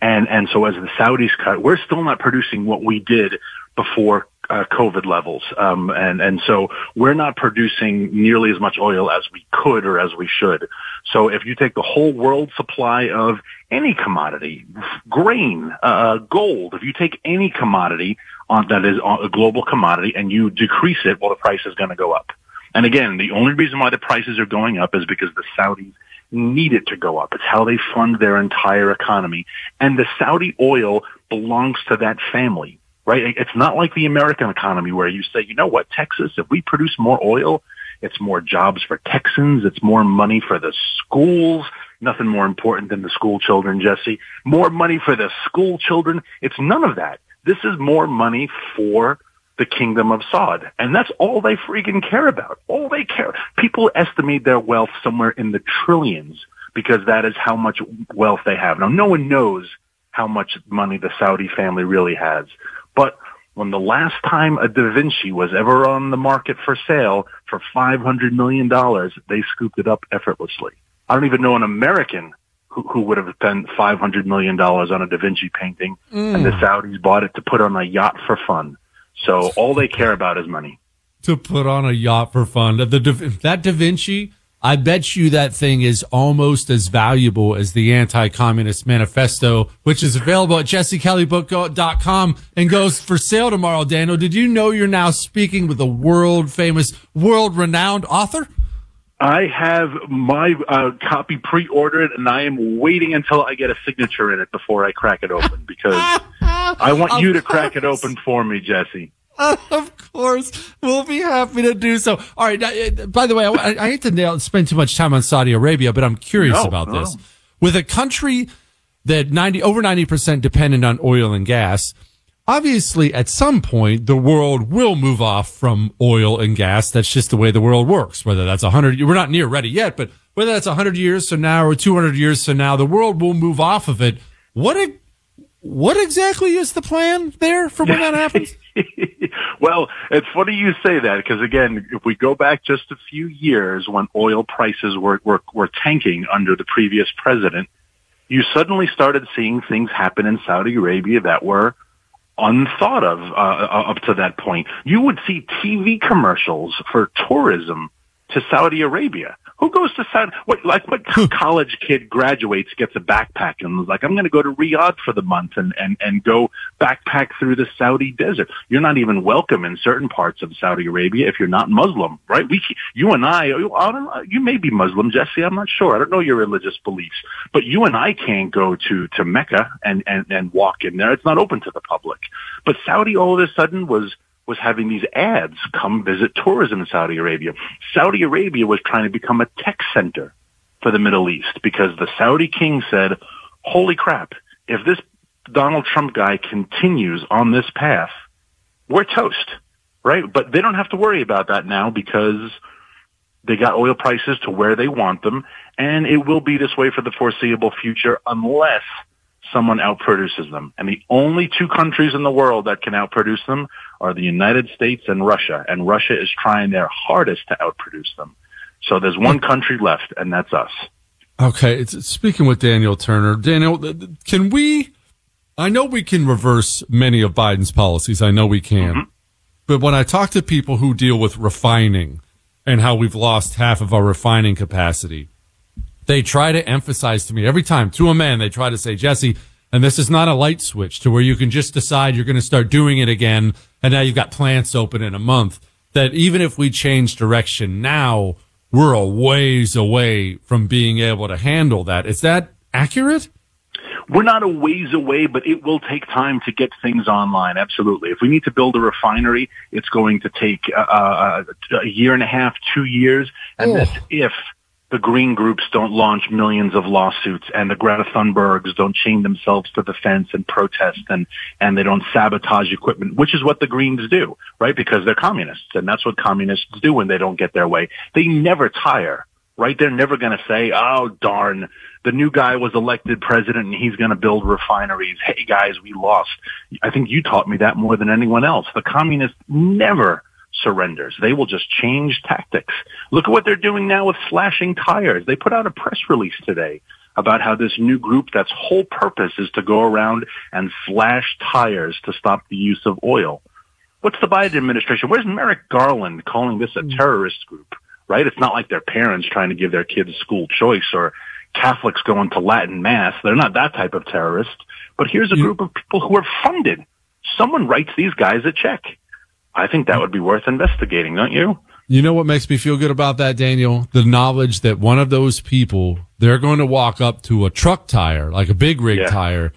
And, 0.00 0.28
and 0.28 0.48
so 0.52 0.64
as 0.64 0.74
the 0.74 0.88
Saudis 0.98 1.36
cut, 1.42 1.62
we're 1.62 1.78
still 1.78 2.02
not 2.04 2.18
producing 2.18 2.66
what 2.66 2.82
we 2.82 3.00
did 3.00 3.40
before 3.76 4.28
uh, 4.50 4.64
COVID 4.70 5.04
levels. 5.04 5.42
Um, 5.56 5.90
and, 5.90 6.20
and 6.20 6.40
so 6.46 6.68
we're 6.94 7.14
not 7.14 7.36
producing 7.36 8.14
nearly 8.14 8.50
as 8.50 8.60
much 8.60 8.78
oil 8.78 9.10
as 9.10 9.24
we 9.32 9.46
could 9.50 9.84
or 9.84 9.98
as 10.00 10.14
we 10.16 10.26
should. 10.26 10.68
So 11.12 11.28
if 11.28 11.44
you 11.44 11.54
take 11.54 11.74
the 11.74 11.82
whole 11.82 12.12
world 12.12 12.50
supply 12.56 13.10
of 13.10 13.40
any 13.70 13.94
commodity, 13.94 14.64
grain, 15.08 15.74
uh, 15.82 16.18
gold, 16.18 16.74
if 16.74 16.82
you 16.82 16.92
take 16.92 17.20
any 17.24 17.50
commodity 17.50 18.16
on, 18.48 18.68
that 18.68 18.84
is 18.84 18.98
a 18.98 19.28
global 19.28 19.64
commodity 19.64 20.14
and 20.16 20.32
you 20.32 20.50
decrease 20.50 20.98
it, 21.04 21.20
well, 21.20 21.30
the 21.30 21.36
price 21.36 21.60
is 21.66 21.74
going 21.74 21.90
to 21.90 21.96
go 21.96 22.12
up. 22.12 22.32
And 22.74 22.86
again, 22.86 23.16
the 23.16 23.32
only 23.32 23.52
reason 23.52 23.78
why 23.78 23.90
the 23.90 23.98
prices 23.98 24.38
are 24.38 24.46
going 24.46 24.78
up 24.78 24.94
is 24.94 25.04
because 25.06 25.28
the 25.34 25.44
Saudis 25.58 25.92
need 26.30 26.72
it 26.72 26.86
to 26.88 26.96
go 26.96 27.18
up. 27.18 27.32
It's 27.32 27.44
how 27.44 27.64
they 27.64 27.78
fund 27.94 28.18
their 28.18 28.36
entire 28.36 28.90
economy. 28.90 29.46
And 29.80 29.98
the 29.98 30.06
Saudi 30.18 30.54
oil 30.60 31.02
belongs 31.28 31.78
to 31.88 31.96
that 31.98 32.18
family, 32.32 32.78
right? 33.04 33.34
It's 33.36 33.54
not 33.54 33.76
like 33.76 33.94
the 33.94 34.06
American 34.06 34.50
economy 34.50 34.92
where 34.92 35.08
you 35.08 35.22
say, 35.22 35.44
you 35.46 35.54
know 35.54 35.66
what, 35.66 35.90
Texas, 35.90 36.32
if 36.36 36.48
we 36.50 36.62
produce 36.62 36.96
more 36.98 37.18
oil, 37.24 37.62
it's 38.00 38.20
more 38.20 38.40
jobs 38.40 38.82
for 38.82 38.98
Texans. 38.98 39.64
It's 39.64 39.82
more 39.82 40.04
money 40.04 40.40
for 40.46 40.58
the 40.58 40.72
schools. 40.98 41.66
Nothing 42.00 42.28
more 42.28 42.46
important 42.46 42.90
than 42.90 43.02
the 43.02 43.10
school 43.10 43.40
children, 43.40 43.80
Jesse. 43.80 44.20
More 44.44 44.70
money 44.70 45.00
for 45.04 45.16
the 45.16 45.30
school 45.44 45.78
children. 45.78 46.22
It's 46.40 46.58
none 46.58 46.84
of 46.84 46.96
that. 46.96 47.18
This 47.44 47.58
is 47.64 47.78
more 47.78 48.06
money 48.06 48.48
for 48.76 49.18
the 49.58 49.66
kingdom 49.66 50.12
of 50.12 50.20
Saud. 50.32 50.70
And 50.78 50.94
that's 50.94 51.10
all 51.18 51.40
they 51.40 51.56
freaking 51.56 52.08
care 52.08 52.28
about. 52.28 52.60
All 52.68 52.88
they 52.88 53.04
care. 53.04 53.34
People 53.58 53.90
estimate 53.94 54.44
their 54.44 54.58
wealth 54.58 54.90
somewhere 55.02 55.30
in 55.30 55.52
the 55.52 55.60
trillions 55.84 56.44
because 56.74 57.06
that 57.06 57.24
is 57.24 57.34
how 57.36 57.56
much 57.56 57.80
wealth 58.14 58.40
they 58.46 58.56
have. 58.56 58.78
Now, 58.78 58.88
no 58.88 59.06
one 59.06 59.28
knows 59.28 59.68
how 60.10 60.28
much 60.28 60.58
money 60.68 60.98
the 60.98 61.10
Saudi 61.18 61.48
family 61.48 61.84
really 61.84 62.14
has. 62.14 62.46
But 62.94 63.18
when 63.54 63.70
the 63.70 63.80
last 63.80 64.14
time 64.24 64.58
a 64.58 64.68
Da 64.68 64.92
Vinci 64.92 65.32
was 65.32 65.50
ever 65.52 65.88
on 65.88 66.10
the 66.10 66.16
market 66.16 66.56
for 66.64 66.78
sale 66.86 67.26
for 67.48 67.60
$500 67.74 68.32
million, 68.32 68.68
they 69.28 69.42
scooped 69.52 69.78
it 69.78 69.88
up 69.88 70.04
effortlessly. 70.12 70.72
I 71.08 71.14
don't 71.14 71.24
even 71.24 71.42
know 71.42 71.56
an 71.56 71.64
American 71.64 72.32
who, 72.68 72.82
who 72.82 73.00
would 73.02 73.16
have 73.16 73.34
spent 73.34 73.66
$500 73.68 74.26
million 74.26 74.60
on 74.60 75.02
a 75.02 75.06
Da 75.08 75.16
Vinci 75.16 75.50
painting 75.52 75.96
and 76.12 76.44
the 76.44 76.50
mm. 76.50 76.60
Saudis 76.60 77.00
bought 77.02 77.24
it 77.24 77.34
to 77.34 77.42
put 77.42 77.60
on 77.60 77.74
a 77.74 77.82
yacht 77.82 78.16
for 78.26 78.38
fun. 78.46 78.76
So 79.24 79.50
all 79.56 79.74
they 79.74 79.88
care 79.88 80.12
about 80.12 80.38
is 80.38 80.46
money. 80.46 80.78
To 81.22 81.36
put 81.36 81.66
on 81.66 81.84
a 81.84 81.92
yacht 81.92 82.32
for 82.32 82.46
fun. 82.46 82.76
The, 82.76 82.86
that 83.42 83.62
Da 83.62 83.72
Vinci, 83.72 84.32
I 84.60 84.76
bet 84.76 85.14
you 85.14 85.30
that 85.30 85.54
thing 85.54 85.82
is 85.82 86.02
almost 86.04 86.68
as 86.70 86.88
valuable 86.88 87.54
as 87.54 87.72
the 87.72 87.92
Anti-Communist 87.92 88.86
Manifesto, 88.86 89.70
which 89.84 90.02
is 90.02 90.16
available 90.16 90.58
at 90.58 90.66
jessekellybook.com 90.66 92.36
and 92.56 92.70
goes 92.70 93.00
for 93.00 93.18
sale 93.18 93.50
tomorrow. 93.50 93.84
Daniel, 93.84 94.16
did 94.16 94.34
you 94.34 94.48
know 94.48 94.70
you're 94.70 94.88
now 94.88 95.10
speaking 95.10 95.68
with 95.68 95.80
a 95.80 95.86
world 95.86 96.50
famous, 96.50 96.92
world 97.14 97.56
renowned 97.56 98.04
author? 98.06 98.48
I 99.20 99.46
have 99.46 99.90
my 100.08 100.54
uh, 100.68 100.92
copy 101.02 101.38
pre-ordered, 101.38 102.12
and 102.12 102.28
I 102.28 102.42
am 102.42 102.78
waiting 102.78 103.14
until 103.14 103.42
I 103.44 103.54
get 103.54 103.68
a 103.70 103.74
signature 103.84 104.32
in 104.32 104.40
it 104.40 104.50
before 104.52 104.84
I 104.84 104.92
crack 104.92 105.20
it 105.22 105.30
open 105.32 105.64
because 105.66 105.94
I 106.40 106.92
want 106.92 107.20
you 107.20 107.32
to 107.32 107.42
crack 107.42 107.74
it 107.74 107.84
open 107.84 108.16
for 108.24 108.44
me, 108.44 108.60
Jesse. 108.60 109.10
of 109.38 109.92
course, 110.12 110.72
we'll 110.82 111.04
be 111.04 111.18
happy 111.18 111.62
to 111.62 111.74
do 111.74 111.98
so. 111.98 112.20
All 112.36 112.46
right. 112.46 112.62
uh, 113.00 113.06
By 113.06 113.26
the 113.26 113.34
way, 113.34 113.44
I, 113.46 113.84
I 113.84 113.90
hate 113.90 114.02
to 114.02 114.10
nail, 114.12 114.38
spend 114.40 114.68
too 114.68 114.76
much 114.76 114.96
time 114.96 115.12
on 115.12 115.22
Saudi 115.22 115.52
Arabia, 115.52 115.92
but 115.92 116.04
I'm 116.04 116.16
curious 116.16 116.54
No, 116.54 116.64
about 116.64 116.88
no. 116.88 117.00
this. 117.00 117.16
With 117.60 117.74
a 117.74 117.82
country 117.82 118.48
that 119.04 119.30
90 119.32 119.62
over 119.64 119.82
90% 119.82 120.40
dependent 120.40 120.84
on 120.84 120.98
oil 121.02 121.32
and 121.32 121.44
gas, 121.46 121.92
obviously 122.48 123.12
at 123.12 123.28
some 123.28 123.60
point 123.60 124.06
the 124.06 124.16
world 124.16 124.72
will 124.72 124.96
move 124.96 125.20
off 125.22 125.50
from 125.50 125.92
oil 126.00 126.40
and 126.40 126.56
gas. 126.56 126.90
That's 126.90 127.12
just 127.12 127.30
the 127.30 127.36
way 127.36 127.52
the 127.52 127.60
world 127.60 127.86
works. 127.86 128.24
Whether 128.24 128.44
that's 128.44 128.62
100 128.64 129.00
we're 129.02 129.14
not 129.14 129.30
near 129.30 129.46
ready 129.46 129.68
yet, 129.68 129.96
but 129.96 130.10
whether 130.34 130.52
that's 130.52 130.66
100 130.66 130.96
years 130.96 131.28
from 131.28 131.42
now 131.42 131.64
or 131.64 131.74
200 131.74 132.16
years 132.16 132.44
from 132.44 132.56
now, 132.56 132.74
the 132.74 132.86
world 132.86 133.20
will 133.20 133.34
move 133.34 133.60
off 133.60 133.86
of 133.86 134.00
it. 134.00 134.18
What 134.54 134.76
what 135.60 135.96
exactly 136.02 136.56
is 136.56 136.72
the 136.72 136.82
plan 136.82 137.32
there 137.40 137.68
for 137.68 137.84
when 137.84 138.00
that 138.00 138.14
happens? 138.14 138.54
well, 139.60 139.88
it's 140.10 140.26
funny 140.32 140.54
you 140.54 140.72
say 140.86 141.00
that 141.00 141.16
because 141.16 141.42
again, 141.42 141.88
if 141.92 142.04
we 142.04 142.14
go 142.14 142.34
back 142.34 142.64
just 142.64 142.90
a 142.90 142.96
few 143.10 143.26
years 143.26 143.88
when 143.88 144.06
oil 144.14 144.44
prices 144.44 144.96
were, 144.96 145.20
were, 145.24 145.42
were 145.52 145.68
tanking 145.82 146.26
under 146.32 146.54
the 146.54 146.64
previous 146.64 147.08
president, 147.16 147.68
you 148.28 148.42
suddenly 148.54 148.86
started 148.86 149.26
seeing 149.34 149.60
things 149.62 149.90
happen 149.90 150.26
in 150.26 150.38
Saudi 150.46 150.76
Arabia 150.76 151.20
that 151.22 151.44
were 151.44 151.74
unthought 152.38 153.04
of 153.04 153.20
uh, 153.20 153.90
up 153.90 153.96
to 154.02 154.14
that 154.14 154.38
point. 154.38 154.66
You 154.84 155.00
would 155.02 155.18
see 155.26 155.46
TV 155.62 156.00
commercials 156.00 156.74
for 156.90 157.10
tourism 157.28 157.90
to 158.30 158.40
Saudi 158.50 158.82
Arabia. 158.82 159.36
Who 159.58 159.70
goes 159.70 159.92
to 159.94 160.04
Saudi? 160.12 160.30
What 160.46 160.64
like 160.64 160.86
what 160.86 161.02
hmm. 161.06 161.24
college 161.26 161.78
kid 161.86 162.08
graduates 162.08 162.70
gets 162.76 162.94
a 162.94 163.00
backpack 163.00 163.56
and 163.60 163.82
is 163.82 163.88
like, 163.88 164.04
I'm 164.04 164.12
going 164.12 164.24
to 164.24 164.30
go 164.30 164.42
to 164.42 164.54
Riyadh 164.54 164.98
for 165.04 165.12
the 165.12 165.22
month 165.22 165.52
and 165.56 165.74
and 165.76 165.96
and 166.00 166.22
go 166.22 166.50
backpack 166.80 167.30
through 167.38 167.56
the 167.56 167.66
Saudi 167.76 168.12
desert. 168.12 168.48
You're 168.68 168.80
not 168.80 168.98
even 168.98 169.24
welcome 169.24 169.64
in 169.64 169.76
certain 169.82 170.08
parts 170.08 170.42
of 170.42 170.52
Saudi 170.60 170.86
Arabia 170.86 171.28
if 171.28 171.40
you're 171.40 171.48
not 171.48 171.70
Muslim, 171.70 172.20
right? 172.28 172.48
We, 172.48 172.62
you 172.94 173.10
and 173.12 173.24
I, 173.24 173.50
oh, 173.50 173.72
I 173.72 173.90
don't 173.90 174.30
you 174.30 174.40
may 174.40 174.58
be 174.58 174.70
Muslim, 174.70 175.10
Jesse. 175.10 175.42
I'm 175.42 175.56
not 175.56 175.68
sure. 175.68 175.96
I 175.96 175.98
don't 175.98 176.10
know 176.10 176.20
your 176.20 176.36
religious 176.36 176.78
beliefs, 176.84 177.16
but 177.52 177.64
you 177.64 177.84
and 177.84 177.96
I 177.96 178.12
can't 178.12 178.52
go 178.52 178.76
to 178.88 179.08
to 179.08 179.24
Mecca 179.24 179.70
and 179.84 180.04
and 180.06 180.26
and 180.30 180.52
walk 180.52 180.84
in 180.84 180.98
there. 180.98 181.10
It's 181.12 181.24
not 181.24 181.38
open 181.38 181.60
to 181.62 181.72
the 181.74 181.80
public. 181.80 182.20
But 182.64 182.76
Saudi 182.86 183.16
all 183.16 183.40
of 183.40 183.48
a 183.48 183.52
sudden 183.54 183.88
was 183.88 184.14
was 184.48 184.58
having 184.58 184.88
these 184.88 185.04
ads 185.12 185.58
come 185.78 186.02
visit 186.02 186.32
tourism 186.34 186.80
in 186.80 186.86
Saudi 186.86 187.18
Arabia. 187.18 187.52
Saudi 187.92 188.22
Arabia 188.22 188.66
was 188.66 188.80
trying 188.84 189.04
to 189.04 189.10
become 189.10 189.42
a 189.42 189.46
tech 189.58 189.78
center 189.92 190.34
for 190.82 190.90
the 190.90 190.98
Middle 190.98 191.28
East 191.28 191.60
because 191.62 191.96
the 191.98 192.08
Saudi 192.16 192.48
king 192.48 192.82
said, 192.90 193.12
holy 193.60 193.94
crap, 193.94 194.32
if 194.66 194.84
this 194.86 194.98
Donald 195.52 195.84
Trump 195.84 196.14
guy 196.14 196.38
continues 196.38 197.24
on 197.30 197.52
this 197.52 197.66
path, 197.74 198.10
we're 198.88 199.04
toast, 199.04 199.50
right? 200.02 200.24
But 200.32 200.50
they 200.50 200.62
don't 200.62 200.74
have 200.74 200.88
to 200.90 200.96
worry 200.96 201.20
about 201.20 201.48
that 201.48 201.66
now 201.66 201.90
because 201.90 202.50
they 203.44 203.56
got 203.56 203.74
oil 203.74 203.94
prices 203.94 204.38
to 204.44 204.50
where 204.50 204.76
they 204.76 204.88
want 204.88 205.22
them 205.22 205.44
and 205.76 206.06
it 206.06 206.18
will 206.18 206.40
be 206.40 206.56
this 206.56 206.74
way 206.76 206.90
for 206.94 207.02
the 207.02 207.12
foreseeable 207.18 207.72
future 207.82 208.18
unless 208.26 208.82
someone 209.52 209.78
outproduces 209.78 210.50
them. 210.50 210.72
And 210.78 210.88
the 210.88 211.02
only 211.08 211.48
two 211.48 211.68
countries 211.68 212.14
in 212.14 212.22
the 212.22 212.30
world 212.30 212.66
that 212.66 212.82
can 212.82 212.94
outproduce 212.94 213.44
them 213.46 213.68
are 214.00 214.14
the 214.14 214.22
United 214.22 214.68
States 214.74 215.04
and 215.08 215.26
Russia. 215.26 215.64
And 215.68 215.86
Russia 215.86 216.20
is 216.20 216.30
trying 216.42 216.70
their 216.70 216.88
hardest 216.90 217.42
to 217.48 217.56
outproduce 217.60 218.14
them. 218.16 218.36
So 218.82 219.00
there's 219.00 219.18
one 219.18 219.40
country 219.40 219.78
left, 219.78 220.12
and 220.16 220.32
that's 220.32 220.52
us. 220.52 220.70
Okay, 221.40 221.80
it's, 221.80 222.06
speaking 222.06 222.46
with 222.46 222.58
Daniel 222.58 222.96
Turner, 222.96 223.36
Daniel, 223.36 223.78
can 224.24 224.50
we? 224.50 224.92
I 225.56 225.68
know 225.68 225.84
we 225.84 226.02
can 226.02 226.26
reverse 226.26 226.82
many 226.88 227.20
of 227.20 227.34
Biden's 227.34 227.72
policies. 227.72 228.22
I 228.22 228.30
know 228.30 228.46
we 228.46 228.60
can, 228.60 228.94
mm-hmm. 228.94 229.10
but 229.66 229.80
when 229.80 229.94
I 229.94 230.02
talk 230.02 230.30
to 230.30 230.42
people 230.42 230.78
who 230.78 230.94
deal 230.94 231.18
with 231.18 231.36
refining 231.36 232.20
and 232.66 232.80
how 232.80 232.94
we've 232.94 233.14
lost 233.14 233.54
half 233.54 233.80
of 233.80 233.92
our 233.92 234.02
refining 234.02 234.54
capacity, 234.54 235.28
they 236.06 236.22
try 236.22 236.52
to 236.52 236.68
emphasize 236.68 237.26
to 237.26 237.34
me 237.34 237.46
every 237.46 237.62
time 237.62 237.90
to 237.92 238.08
a 238.08 238.14
man. 238.14 238.38
They 238.38 238.48
try 238.48 238.70
to 238.70 238.78
say, 238.78 238.96
Jesse, 238.96 239.36
and 239.72 239.84
this 239.84 239.98
is 239.98 240.08
not 240.08 240.28
a 240.28 240.34
light 240.34 240.60
switch 240.60 241.00
to 241.00 241.10
where 241.10 241.22
you 241.22 241.36
can 241.36 241.50
just 241.50 241.74
decide 241.74 242.16
you're 242.16 242.24
going 242.24 242.36
to 242.36 242.42
start 242.42 242.70
doing 242.70 242.98
it 242.98 243.08
again, 243.08 243.54
and 243.82 243.92
now 243.92 244.00
you've 244.00 244.14
got 244.14 244.30
plants 244.30 244.74
open 244.74 245.02
in 245.02 245.14
a 245.14 245.18
month. 245.18 245.60
That 245.92 246.14
even 246.14 246.40
if 246.40 246.58
we 246.58 246.70
change 246.70 247.16
direction 247.16 247.80
now, 247.80 248.36
we're 248.70 248.92
a 248.92 249.06
ways 249.06 249.74
away 249.74 250.36
from 250.36 250.66
being 250.66 250.98
able 250.98 251.28
to 251.28 251.36
handle 251.36 251.84
that. 251.84 252.06
Is 252.06 252.20
that 252.20 252.52
accurate? 252.74 253.28
We're 254.10 254.22
not 254.22 254.42
a 254.42 254.48
ways 254.48 254.94
away, 254.94 255.26
but 255.26 255.46
it 255.46 255.62
will 255.62 255.80
take 255.80 256.06
time 256.06 256.40
to 256.46 256.52
get 256.52 256.70
things 256.80 257.08
online. 257.08 257.58
Absolutely. 257.58 258.10
If 258.10 258.18
we 258.22 258.28
need 258.28 258.44
to 258.44 258.50
build 258.50 258.74
a 258.76 258.80
refinery, 258.80 259.50
it's 259.70 259.88
going 259.90 260.20
to 260.20 260.30
take 260.30 260.60
uh, 260.74 260.80
uh, 260.80 261.44
a 261.82 261.86
year 261.86 262.14
and 262.14 262.22
a 262.22 262.26
half, 262.26 262.54
two 262.74 262.84
years, 262.84 263.30
and 263.58 263.74
that's 263.74 263.90
if 264.08 264.32
the 264.90 264.98
green 264.98 265.34
groups 265.34 265.64
don't 265.70 265.92
launch 265.92 266.30
millions 266.30 266.74
of 266.74 266.86
lawsuits 266.86 267.46
and 267.54 267.70
the 267.70 267.76
Greta 267.76 268.04
Thunbergs 268.04 268.74
don't 268.74 268.94
chain 268.94 269.22
themselves 269.22 269.70
to 269.72 269.82
the 269.82 269.92
fence 270.02 270.28
and 270.32 270.46
protest 270.46 271.00
and, 271.10 271.26
and 271.60 271.76
they 271.76 271.82
don't 271.82 272.02
sabotage 272.12 272.72
equipment, 272.72 273.16
which 273.16 273.34
is 273.34 273.44
what 273.44 273.60
the 273.60 273.66
Greens 273.66 274.08
do, 274.08 274.36
right? 274.58 274.74
Because 274.74 275.04
they're 275.04 275.14
communists 275.14 275.68
and 275.74 275.86
that's 275.86 276.06
what 276.06 276.16
communists 276.16 276.66
do 276.80 276.94
when 276.94 277.06
they 277.08 277.18
don't 277.18 277.38
get 277.38 277.52
their 277.52 277.68
way. 277.68 277.90
They 278.14 278.24
never 278.24 278.70
tire, 278.70 279.26
right? 279.58 279.76
They're 279.78 279.90
never 279.90 280.16
going 280.16 280.32
to 280.32 280.44
say, 280.48 280.72
oh 280.74 281.10
darn, 281.20 281.68
the 282.04 282.12
new 282.12 282.30
guy 282.30 282.56
was 282.56 282.72
elected 282.74 283.20
president 283.20 283.66
and 283.66 283.74
he's 283.74 283.96
going 283.96 284.10
to 284.10 284.16
build 284.16 284.46
refineries. 284.46 285.18
Hey 285.22 285.44
guys, 285.44 285.74
we 285.82 285.92
lost. 285.92 286.30
I 286.82 286.90
think 286.90 287.10
you 287.10 287.22
taught 287.22 287.46
me 287.46 287.58
that 287.58 287.76
more 287.76 287.98
than 287.98 288.08
anyone 288.08 288.44
else. 288.44 288.66
The 288.74 288.82
communists 288.82 289.36
never 289.48 290.22
surrenders. 290.52 291.16
They 291.20 291.32
will 291.32 291.46
just 291.46 291.68
change 291.70 292.20
tactics. 292.24 292.74
Look 293.10 293.26
at 293.26 293.30
what 293.30 293.44
they're 293.44 293.56
doing 293.56 293.88
now 293.88 294.06
with 294.06 294.16
slashing 294.28 294.74
tires. 294.74 295.24
They 295.26 295.36
put 295.36 295.52
out 295.52 295.66
a 295.66 295.70
press 295.70 295.98
release 296.08 296.34
today 296.44 296.82
about 297.16 297.40
how 297.40 297.56
this 297.56 297.72
new 297.78 297.98
group 297.98 298.28
that's 298.32 298.50
whole 298.54 298.84
purpose 298.84 299.32
is 299.38 299.50
to 299.50 299.62
go 299.62 299.82
around 299.82 300.26
and 300.52 300.70
slash 300.86 301.36
tires 301.52 301.98
to 302.04 302.12
stop 302.12 302.42
the 302.48 302.56
use 302.56 302.80
of 302.86 302.98
oil. 303.02 303.42
What's 304.00 304.20
the 304.20 304.28
Biden 304.28 304.56
administration? 304.56 305.08
Where's 305.08 305.26
Merrick 305.26 305.68
Garland 305.68 306.24
calling 306.24 306.58
this 306.58 306.70
a 306.76 306.82
hmm. 306.82 306.90
terrorist 306.90 307.44
group? 307.46 307.74
Right? 308.06 308.26
It's 308.26 308.38
not 308.38 308.54
like 308.54 308.68
their 308.68 308.80
parents 308.80 309.28
trying 309.30 309.50
to 309.50 309.54
give 309.54 309.72
their 309.72 309.84
kids 309.84 310.14
school 310.20 310.46
choice 310.48 310.94
or 310.94 311.12
Catholics 311.54 312.00
going 312.02 312.30
to 312.30 312.38
Latin 312.38 312.80
mass. 312.80 313.14
They're 313.22 313.34
not 313.34 313.54
that 313.54 313.74
type 313.74 313.94
of 313.94 314.06
terrorist. 314.06 314.56
But 314.96 315.08
here's 315.08 315.32
a 315.32 315.36
group 315.36 315.60
of 315.60 315.74
people 315.74 316.00
who 316.00 316.16
are 316.16 316.26
funded. 316.42 316.84
Someone 317.36 317.66
writes 317.66 317.90
these 317.96 318.14
guys 318.14 318.44
a 318.44 318.52
check. 318.52 318.82
I 319.58 319.66
think 319.66 319.86
that 319.88 319.98
would 320.00 320.12
be 320.12 320.20
worth 320.20 320.44
investigating, 320.46 321.14
don't 321.16 321.32
you? 321.32 321.58
You 321.88 322.02
know 322.02 322.12
what 322.14 322.26
makes 322.26 322.48
me 322.48 322.58
feel 322.58 322.76
good 322.76 322.90
about 322.90 323.16
that, 323.16 323.36
Daniel? 323.36 323.88
The 323.92 324.04
knowledge 324.04 324.60
that 324.60 324.78
one 324.78 324.98
of 324.98 325.10
those 325.10 325.40
people, 325.40 325.98
they're 326.18 326.38
going 326.38 326.58
to 326.58 326.66
walk 326.66 327.00
up 327.00 327.22
to 327.22 327.46
a 327.46 327.50
truck 327.50 327.86
tire, 327.86 328.30
like 328.30 328.48
a 328.48 328.54
big 328.54 328.80
rig 328.80 328.98
Yeah. 328.98 329.08
tire, 329.10 329.52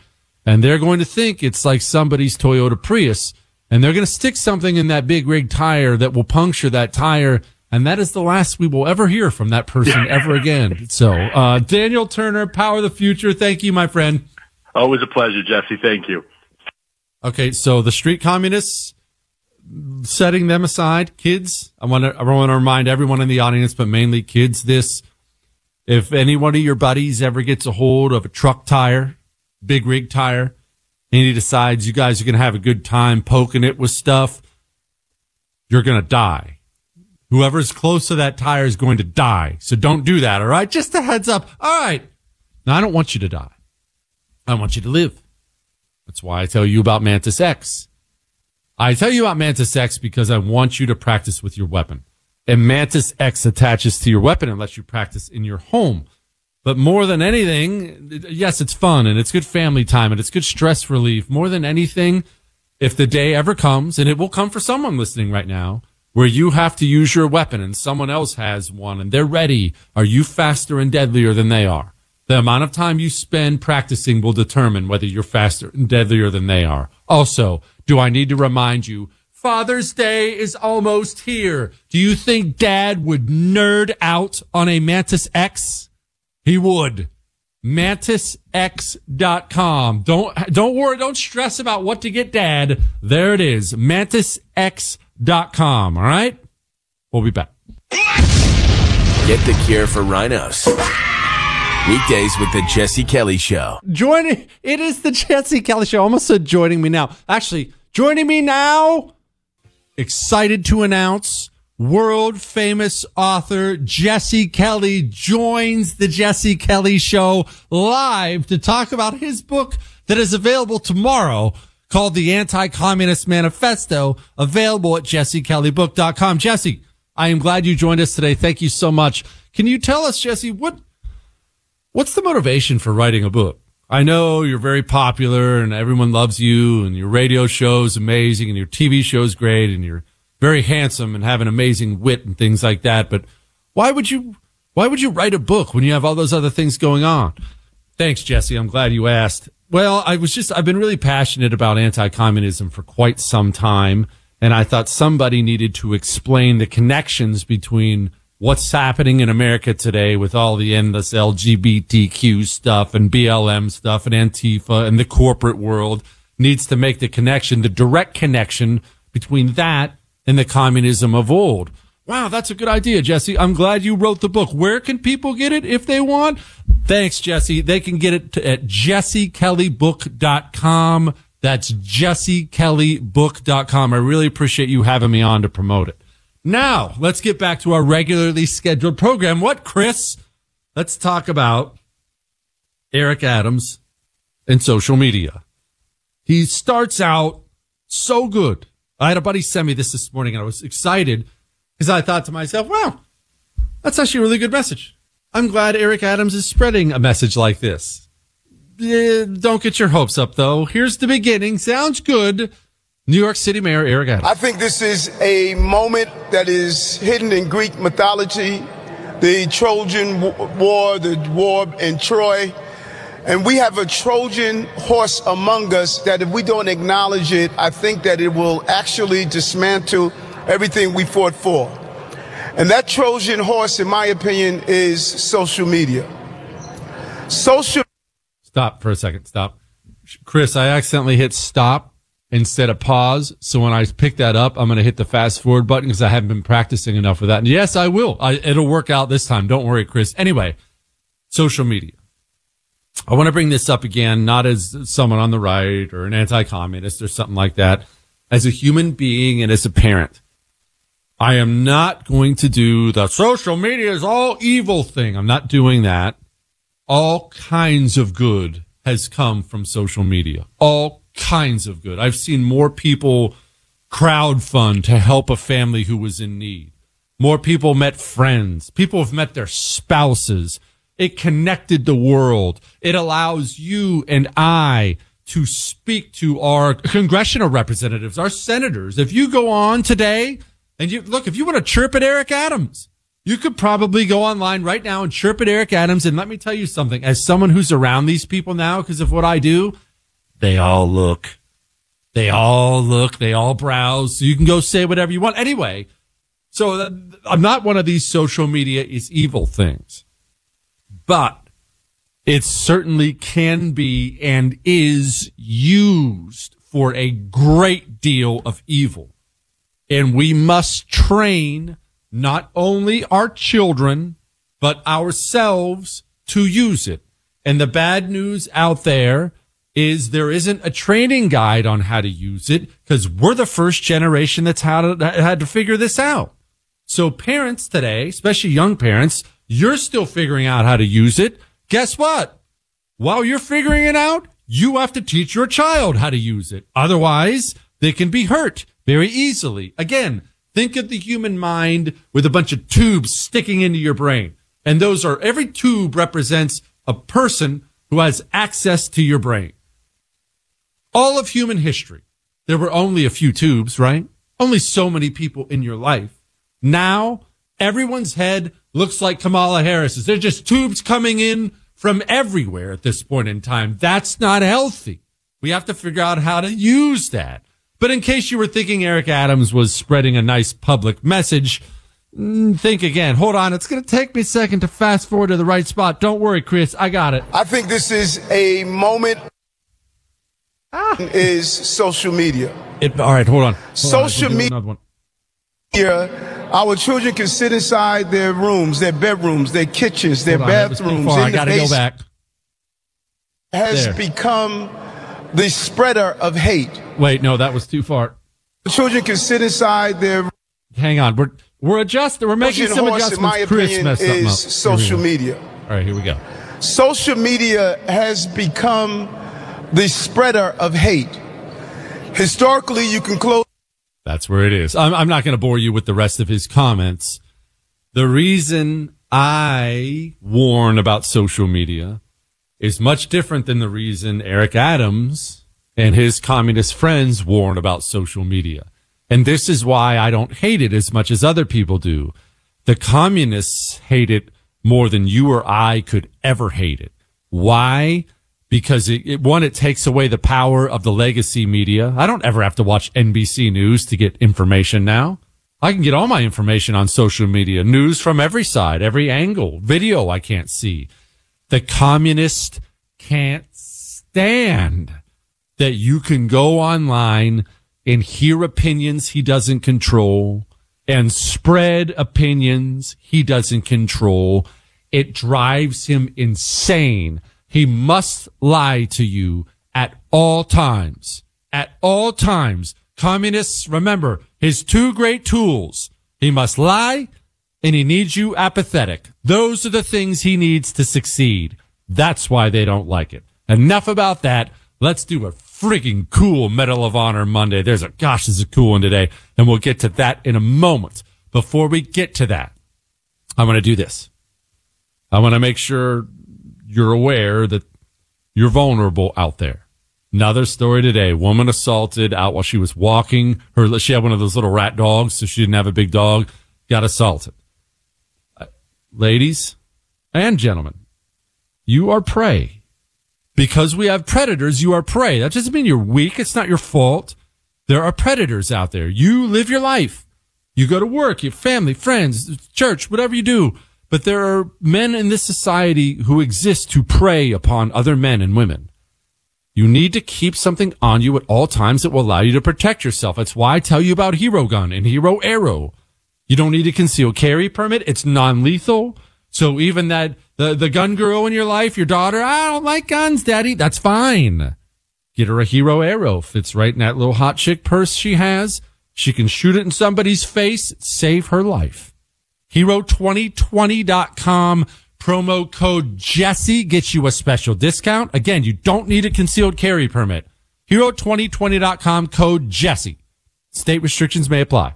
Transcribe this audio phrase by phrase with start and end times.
[0.46, 3.34] and they're going to think it's like somebody's Toyota Prius,
[3.70, 6.94] and they're going to stick something in that big rig tire that will puncture that
[6.94, 7.42] tire.
[7.74, 10.88] And that is the last we will ever hear from that person ever again.
[10.90, 13.32] So, uh, Daniel Turner, Power of the Future.
[13.34, 14.26] Thank you, my friend.
[14.76, 15.78] Always a pleasure, Jesse.
[15.82, 16.24] Thank you.
[17.24, 18.94] Okay, so the street communists,
[20.04, 21.74] setting them aside, kids.
[21.80, 25.02] I want to I want to remind everyone in the audience, but mainly kids, this:
[25.86, 29.18] if any one of your buddies ever gets a hold of a truck tire,
[29.66, 30.56] big rig tire,
[31.12, 33.92] and he decides you guys are going to have a good time poking it with
[33.92, 34.42] stuff,
[35.70, 36.60] you're going to die.
[37.30, 39.58] Whoever's close to that tire is going to die.
[39.60, 40.42] So don't do that.
[40.42, 41.48] All right, just a heads up.
[41.60, 42.04] All right.
[42.66, 43.54] Now I don't want you to die.
[44.46, 45.22] I want you to live.
[46.06, 47.88] That's why I tell you about Mantis X.
[48.78, 52.04] I tell you about Mantis X because I want you to practice with your weapon.
[52.48, 56.06] And Mantis X attaches to your weapon and lets you practice in your home.
[56.64, 60.46] But more than anything, yes, it's fun and it's good family time and it's good
[60.46, 61.30] stress relief.
[61.30, 62.24] More than anything,
[62.80, 65.82] if the day ever comes, and it will come for someone listening right now,
[66.14, 69.74] where you have to use your weapon and someone else has one and they're ready,
[69.96, 71.94] are you faster and deadlier than they are?
[72.28, 76.48] The amount of time you spend practicing will determine whether you're faster and deadlier than
[76.48, 76.90] they are.
[77.08, 81.72] Also, do I need to remind you, Father's Day is almost here.
[81.90, 85.90] Do you think dad would nerd out on a Mantis X?
[86.44, 87.10] He would.
[87.66, 90.02] MantisX.com.
[90.04, 90.98] Don't, don't worry.
[90.98, 92.82] Don't stress about what to get dad.
[93.02, 93.74] There it is.
[93.74, 95.98] MantisX.com.
[95.98, 96.38] All right.
[97.12, 97.52] We'll be back.
[97.90, 100.66] Get the cure for rhinos.
[101.90, 103.80] Weekdays with the Jesse Kelly Show.
[103.92, 106.04] Joining, it is the Jesse Kelly Show.
[106.04, 107.16] Almost said joining me now.
[107.28, 109.16] Actually, joining me now.
[109.98, 118.60] Excited to announce world famous author Jesse Kelly joins the Jesse Kelly Show live to
[118.60, 119.76] talk about his book
[120.06, 121.52] that is available tomorrow
[121.90, 126.38] called The Anti-Communist Manifesto, available at jessekellybook.com.
[126.38, 126.84] Jesse,
[127.16, 128.36] I am glad you joined us today.
[128.36, 129.24] Thank you so much.
[129.54, 130.78] Can you tell us, Jesse, what
[131.94, 133.60] what's the motivation for writing a book?
[133.90, 138.48] I know you're very popular and everyone loves you and your radio show is amazing
[138.50, 140.06] and your TV show is great and you're
[140.40, 143.10] very handsome and have an amazing wit and things like that.
[143.10, 143.26] But
[143.74, 144.38] why would you,
[144.74, 147.34] why would you write a book when you have all those other things going on?
[147.98, 148.56] Thanks, Jesse.
[148.56, 149.50] I'm glad you asked.
[149.70, 154.08] Well, I was just, I've been really passionate about anti-communism for quite some time.
[154.40, 158.12] And I thought somebody needed to explain the connections between
[158.42, 164.16] what's happening in America today with all the endless LGBTQ stuff and BLM stuff and
[164.16, 166.02] Antifa and the corporate world
[166.40, 168.82] needs to make the connection, the direct connection
[169.12, 171.70] between that and the communism of old.
[172.08, 173.38] Wow, that's a good idea, Jesse.
[173.38, 174.50] I'm glad you wrote the book.
[174.50, 176.40] Where can people get it if they want?
[176.86, 177.62] Thanks, Jesse.
[177.62, 181.14] They can get it at jessekellybook.com.
[181.42, 183.94] That's jessekellybook.com.
[183.94, 186.01] I really appreciate you having me on to promote it.
[186.44, 189.42] Now, let's get back to our regularly scheduled program.
[189.42, 190.18] What, Chris?
[190.76, 191.78] Let's talk about
[192.92, 193.80] Eric Adams
[194.48, 195.44] and social media.
[196.24, 197.44] He starts out
[197.88, 198.68] so good.
[199.00, 201.28] I had a buddy send me this this morning and I was excited
[201.78, 203.02] because I thought to myself, wow,
[203.82, 204.98] that's actually a really good message.
[205.34, 208.10] I'm glad Eric Adams is spreading a message like this.
[208.82, 210.66] Eh, don't get your hopes up though.
[210.66, 211.58] Here's the beginning.
[211.58, 212.54] Sounds good.
[213.08, 214.28] New York City Mayor Eric Adams.
[214.28, 218.60] I think this is a moment that is hidden in Greek mythology,
[219.22, 222.54] the Trojan War, the war in Troy.
[223.26, 227.72] And we have a Trojan horse among us that if we don't acknowledge it, I
[227.72, 230.14] think that it will actually dismantle
[230.48, 231.70] everything we fought for.
[232.56, 236.08] And that Trojan horse, in my opinion, is social media.
[237.30, 237.84] Social.
[238.44, 239.26] Stop for a second.
[239.26, 239.58] Stop.
[240.24, 241.91] Chris, I accidentally hit stop
[242.32, 243.34] instead of pause.
[243.40, 246.02] So when I pick that up, I'm going to hit the fast forward button because
[246.02, 247.40] I haven't been practicing enough with that.
[247.40, 248.18] And yes, I will.
[248.20, 249.48] I, it'll work out this time.
[249.48, 250.16] Don't worry, Chris.
[250.18, 250.56] Anyway,
[251.30, 251.92] social media.
[253.08, 256.14] I want to bring this up again, not as someone on the right or an
[256.14, 257.86] anti-communist or something like that.
[258.30, 260.22] As a human being and as a parent,
[261.20, 265.18] I am not going to do the social media is all evil thing.
[265.18, 266.16] I'm not doing that.
[266.88, 270.46] All kinds of good has come from social media.
[270.60, 272.00] All kinds of good.
[272.00, 273.36] I've seen more people
[273.90, 276.72] crowd fund to help a family who was in need.
[277.20, 278.70] More people met friends.
[278.72, 280.60] People have met their spouses.
[280.98, 282.60] It connected the world.
[282.80, 284.98] It allows you and I
[285.28, 288.98] to speak to our congressional representatives, our senators.
[288.98, 290.40] If you go on today
[290.80, 292.90] and you look, if you want to chirp at Eric Adams,
[293.24, 296.06] you could probably go online right now and chirp at Eric Adams.
[296.06, 299.12] And let me tell you something, as someone who's around these people now, because of
[299.12, 299.74] what I do,
[300.42, 301.40] they all look,
[302.14, 304.20] they all look, they all browse.
[304.20, 305.38] So you can go say whatever you want.
[305.38, 305.88] Anyway,
[306.50, 306.82] so
[307.26, 310.04] I'm not one of these social media is evil things,
[311.06, 311.50] but
[312.26, 319.16] it certainly can be and is used for a great deal of evil.
[319.90, 321.78] And we must train
[322.12, 324.16] not only our children,
[324.60, 327.04] but ourselves to use it.
[327.44, 329.34] And the bad news out there
[329.74, 333.84] is there isn't a training guide on how to use it because we're the first
[333.84, 336.36] generation that's had to, had to figure this out.
[336.86, 341.40] So parents today, especially young parents, you're still figuring out how to use it.
[341.70, 342.42] Guess what?
[342.98, 346.68] While you're figuring it out, you have to teach your child how to use it.
[346.76, 349.74] Otherwise, they can be hurt very easily.
[349.78, 354.36] Again, think of the human mind with a bunch of tubes sticking into your brain.
[354.66, 359.54] And those are, every tube represents a person who has access to your brain
[360.94, 362.02] all of human history,
[362.48, 364.08] there were only a few tubes, right?
[364.40, 366.22] Only so many people in your life.
[366.62, 367.22] Now,
[367.60, 370.06] everyone's head looks like Kamala Harris's.
[370.06, 373.78] There's just tubes coming in from everywhere at this point in time.
[373.80, 375.02] That's not healthy.
[375.42, 377.44] We have to figure out how to use that.
[377.80, 381.64] But in case you were thinking Eric Adams was spreading a nice public message,
[382.16, 383.16] mm, think again.
[383.16, 383.54] Hold on.
[383.54, 386.00] It's going to take me a second to fast forward to the right spot.
[386.00, 386.76] Don't worry, Chris.
[386.78, 387.24] I got it.
[387.34, 389.20] I think this is a moment
[390.74, 390.96] Ah.
[391.00, 392.54] is social media.
[392.80, 393.54] It, all right, hold on.
[393.54, 394.78] Hold Social do media- another one.
[395.74, 400.56] Here, our children can sit inside their rooms, their bedrooms, their kitchens, their Hold on,
[400.56, 401.08] that was too bathrooms.
[401.14, 402.00] I got to go back.
[403.54, 403.94] Has There.
[403.94, 404.70] become
[405.34, 406.82] the spreader of hate.
[406.98, 408.16] Wait, no, that was too far.
[408.70, 410.30] Children can sit inside their
[410.78, 411.16] Hang on.
[411.18, 412.28] We're we're adjusting.
[412.28, 413.22] We're making some horse, in adjustments.
[413.22, 413.88] my Chris opinion,
[414.26, 415.38] is social media.
[415.38, 416.18] All right, here we go.
[416.60, 419.08] Social media has become
[419.74, 421.16] the spreader of hate.
[422.14, 423.46] Historically, you can close.
[424.06, 424.76] That's where it is.
[424.76, 427.20] I'm, I'm not going to bore you with the rest of his comments.
[427.94, 432.02] The reason I warn about social media
[432.60, 435.46] is much different than the reason Eric Adams
[435.78, 438.68] and his communist friends warn about social media.
[439.10, 442.14] And this is why I don't hate it as much as other people do.
[442.66, 444.32] The communists hate it
[444.64, 446.94] more than you or I could ever hate it.
[447.30, 448.06] Why?
[448.52, 451.92] Because it, it, one, it takes away the power of the legacy media.
[451.98, 455.18] I don't ever have to watch NBC News to get information now.
[455.64, 459.60] I can get all my information on social media, news from every side, every angle,
[459.62, 460.90] video I can't see.
[461.50, 462.60] The communist
[463.00, 464.92] can't stand
[465.58, 467.46] that you can go online
[467.86, 470.46] and hear opinions he doesn't control
[470.88, 474.46] and spread opinions he doesn't control.
[474.92, 477.22] It drives him insane.
[477.52, 479.46] He must lie to you
[479.76, 481.24] at all times.
[481.52, 482.74] At all times.
[482.96, 485.90] Communists, remember his two great tools.
[486.18, 487.10] He must lie
[487.62, 489.10] and he needs you apathetic.
[489.22, 491.58] Those are the things he needs to succeed.
[491.90, 493.26] That's why they don't like it.
[493.50, 494.50] Enough about that.
[494.80, 497.62] Let's do a freaking cool Medal of Honor Monday.
[497.62, 499.10] There's a, gosh, this is a cool one today.
[499.38, 501.04] And we'll get to that in a moment.
[501.34, 502.54] Before we get to that,
[503.38, 504.10] I want to do this.
[505.12, 506.08] I want to make sure
[506.72, 507.64] you're aware that
[508.34, 509.68] you're vulnerable out there.
[510.14, 511.14] Another story today.
[511.14, 513.42] Woman assaulted out while she was walking.
[513.56, 515.92] Her, she had one of those little rat dogs, so she didn't have a big
[515.92, 516.28] dog.
[516.70, 517.34] Got assaulted.
[518.36, 518.48] Uh,
[518.92, 519.56] Ladies
[520.14, 520.86] and gentlemen,
[521.66, 522.64] you are prey.
[523.36, 525.20] Because we have predators, you are prey.
[525.20, 526.20] That doesn't mean you're weak.
[526.20, 527.16] It's not your fault.
[527.68, 528.90] There are predators out there.
[528.90, 530.06] You live your life.
[530.54, 533.58] You go to work, your family, friends, church, whatever you do.
[533.92, 538.36] But there are men in this society who exist to prey upon other men and
[538.36, 538.72] women.
[539.54, 542.42] You need to keep something on you at all times that will allow you to
[542.42, 543.18] protect yourself.
[543.18, 545.74] That's why I tell you about Hero Gun and Hero Arrow.
[546.26, 547.84] You don't need a concealed carry permit.
[547.86, 548.98] It's non-lethal.
[549.30, 552.88] So even that, the, the gun girl in your life, your daughter, I don't like
[552.88, 553.56] guns, daddy.
[553.56, 554.56] That's fine.
[555.16, 556.22] Get her a Hero Arrow.
[556.22, 558.62] Fits right in that little hot chick purse she has.
[558.94, 561.91] She can shoot it in somebody's face, save her life.
[562.54, 564.66] Hero2020.com
[565.00, 568.12] promo code Jesse gets you a special discount.
[568.14, 570.28] Again, you don't need a concealed carry permit.
[570.70, 573.00] Hero2020.com code Jesse.
[573.52, 574.76] State restrictions may apply.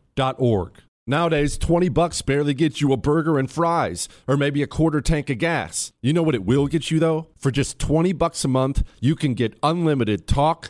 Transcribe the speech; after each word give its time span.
Nowadays, 1.07 1.57
20 1.57 1.89
bucks 1.89 2.21
barely 2.21 2.53
gets 2.53 2.79
you 2.79 2.93
a 2.93 2.97
burger 2.97 3.39
and 3.39 3.49
fries, 3.49 4.07
or 4.27 4.37
maybe 4.37 4.61
a 4.61 4.67
quarter 4.67 5.01
tank 5.01 5.29
of 5.29 5.39
gas. 5.39 5.91
You 6.01 6.13
know 6.13 6.21
what 6.21 6.35
it 6.35 6.45
will 6.45 6.67
get 6.67 6.91
you 6.91 6.99
though? 6.99 7.27
For 7.37 7.49
just 7.49 7.79
20 7.79 8.13
bucks 8.13 8.45
a 8.45 8.47
month, 8.47 8.83
you 8.99 9.15
can 9.15 9.33
get 9.33 9.57
unlimited 9.63 10.27
talk, 10.27 10.69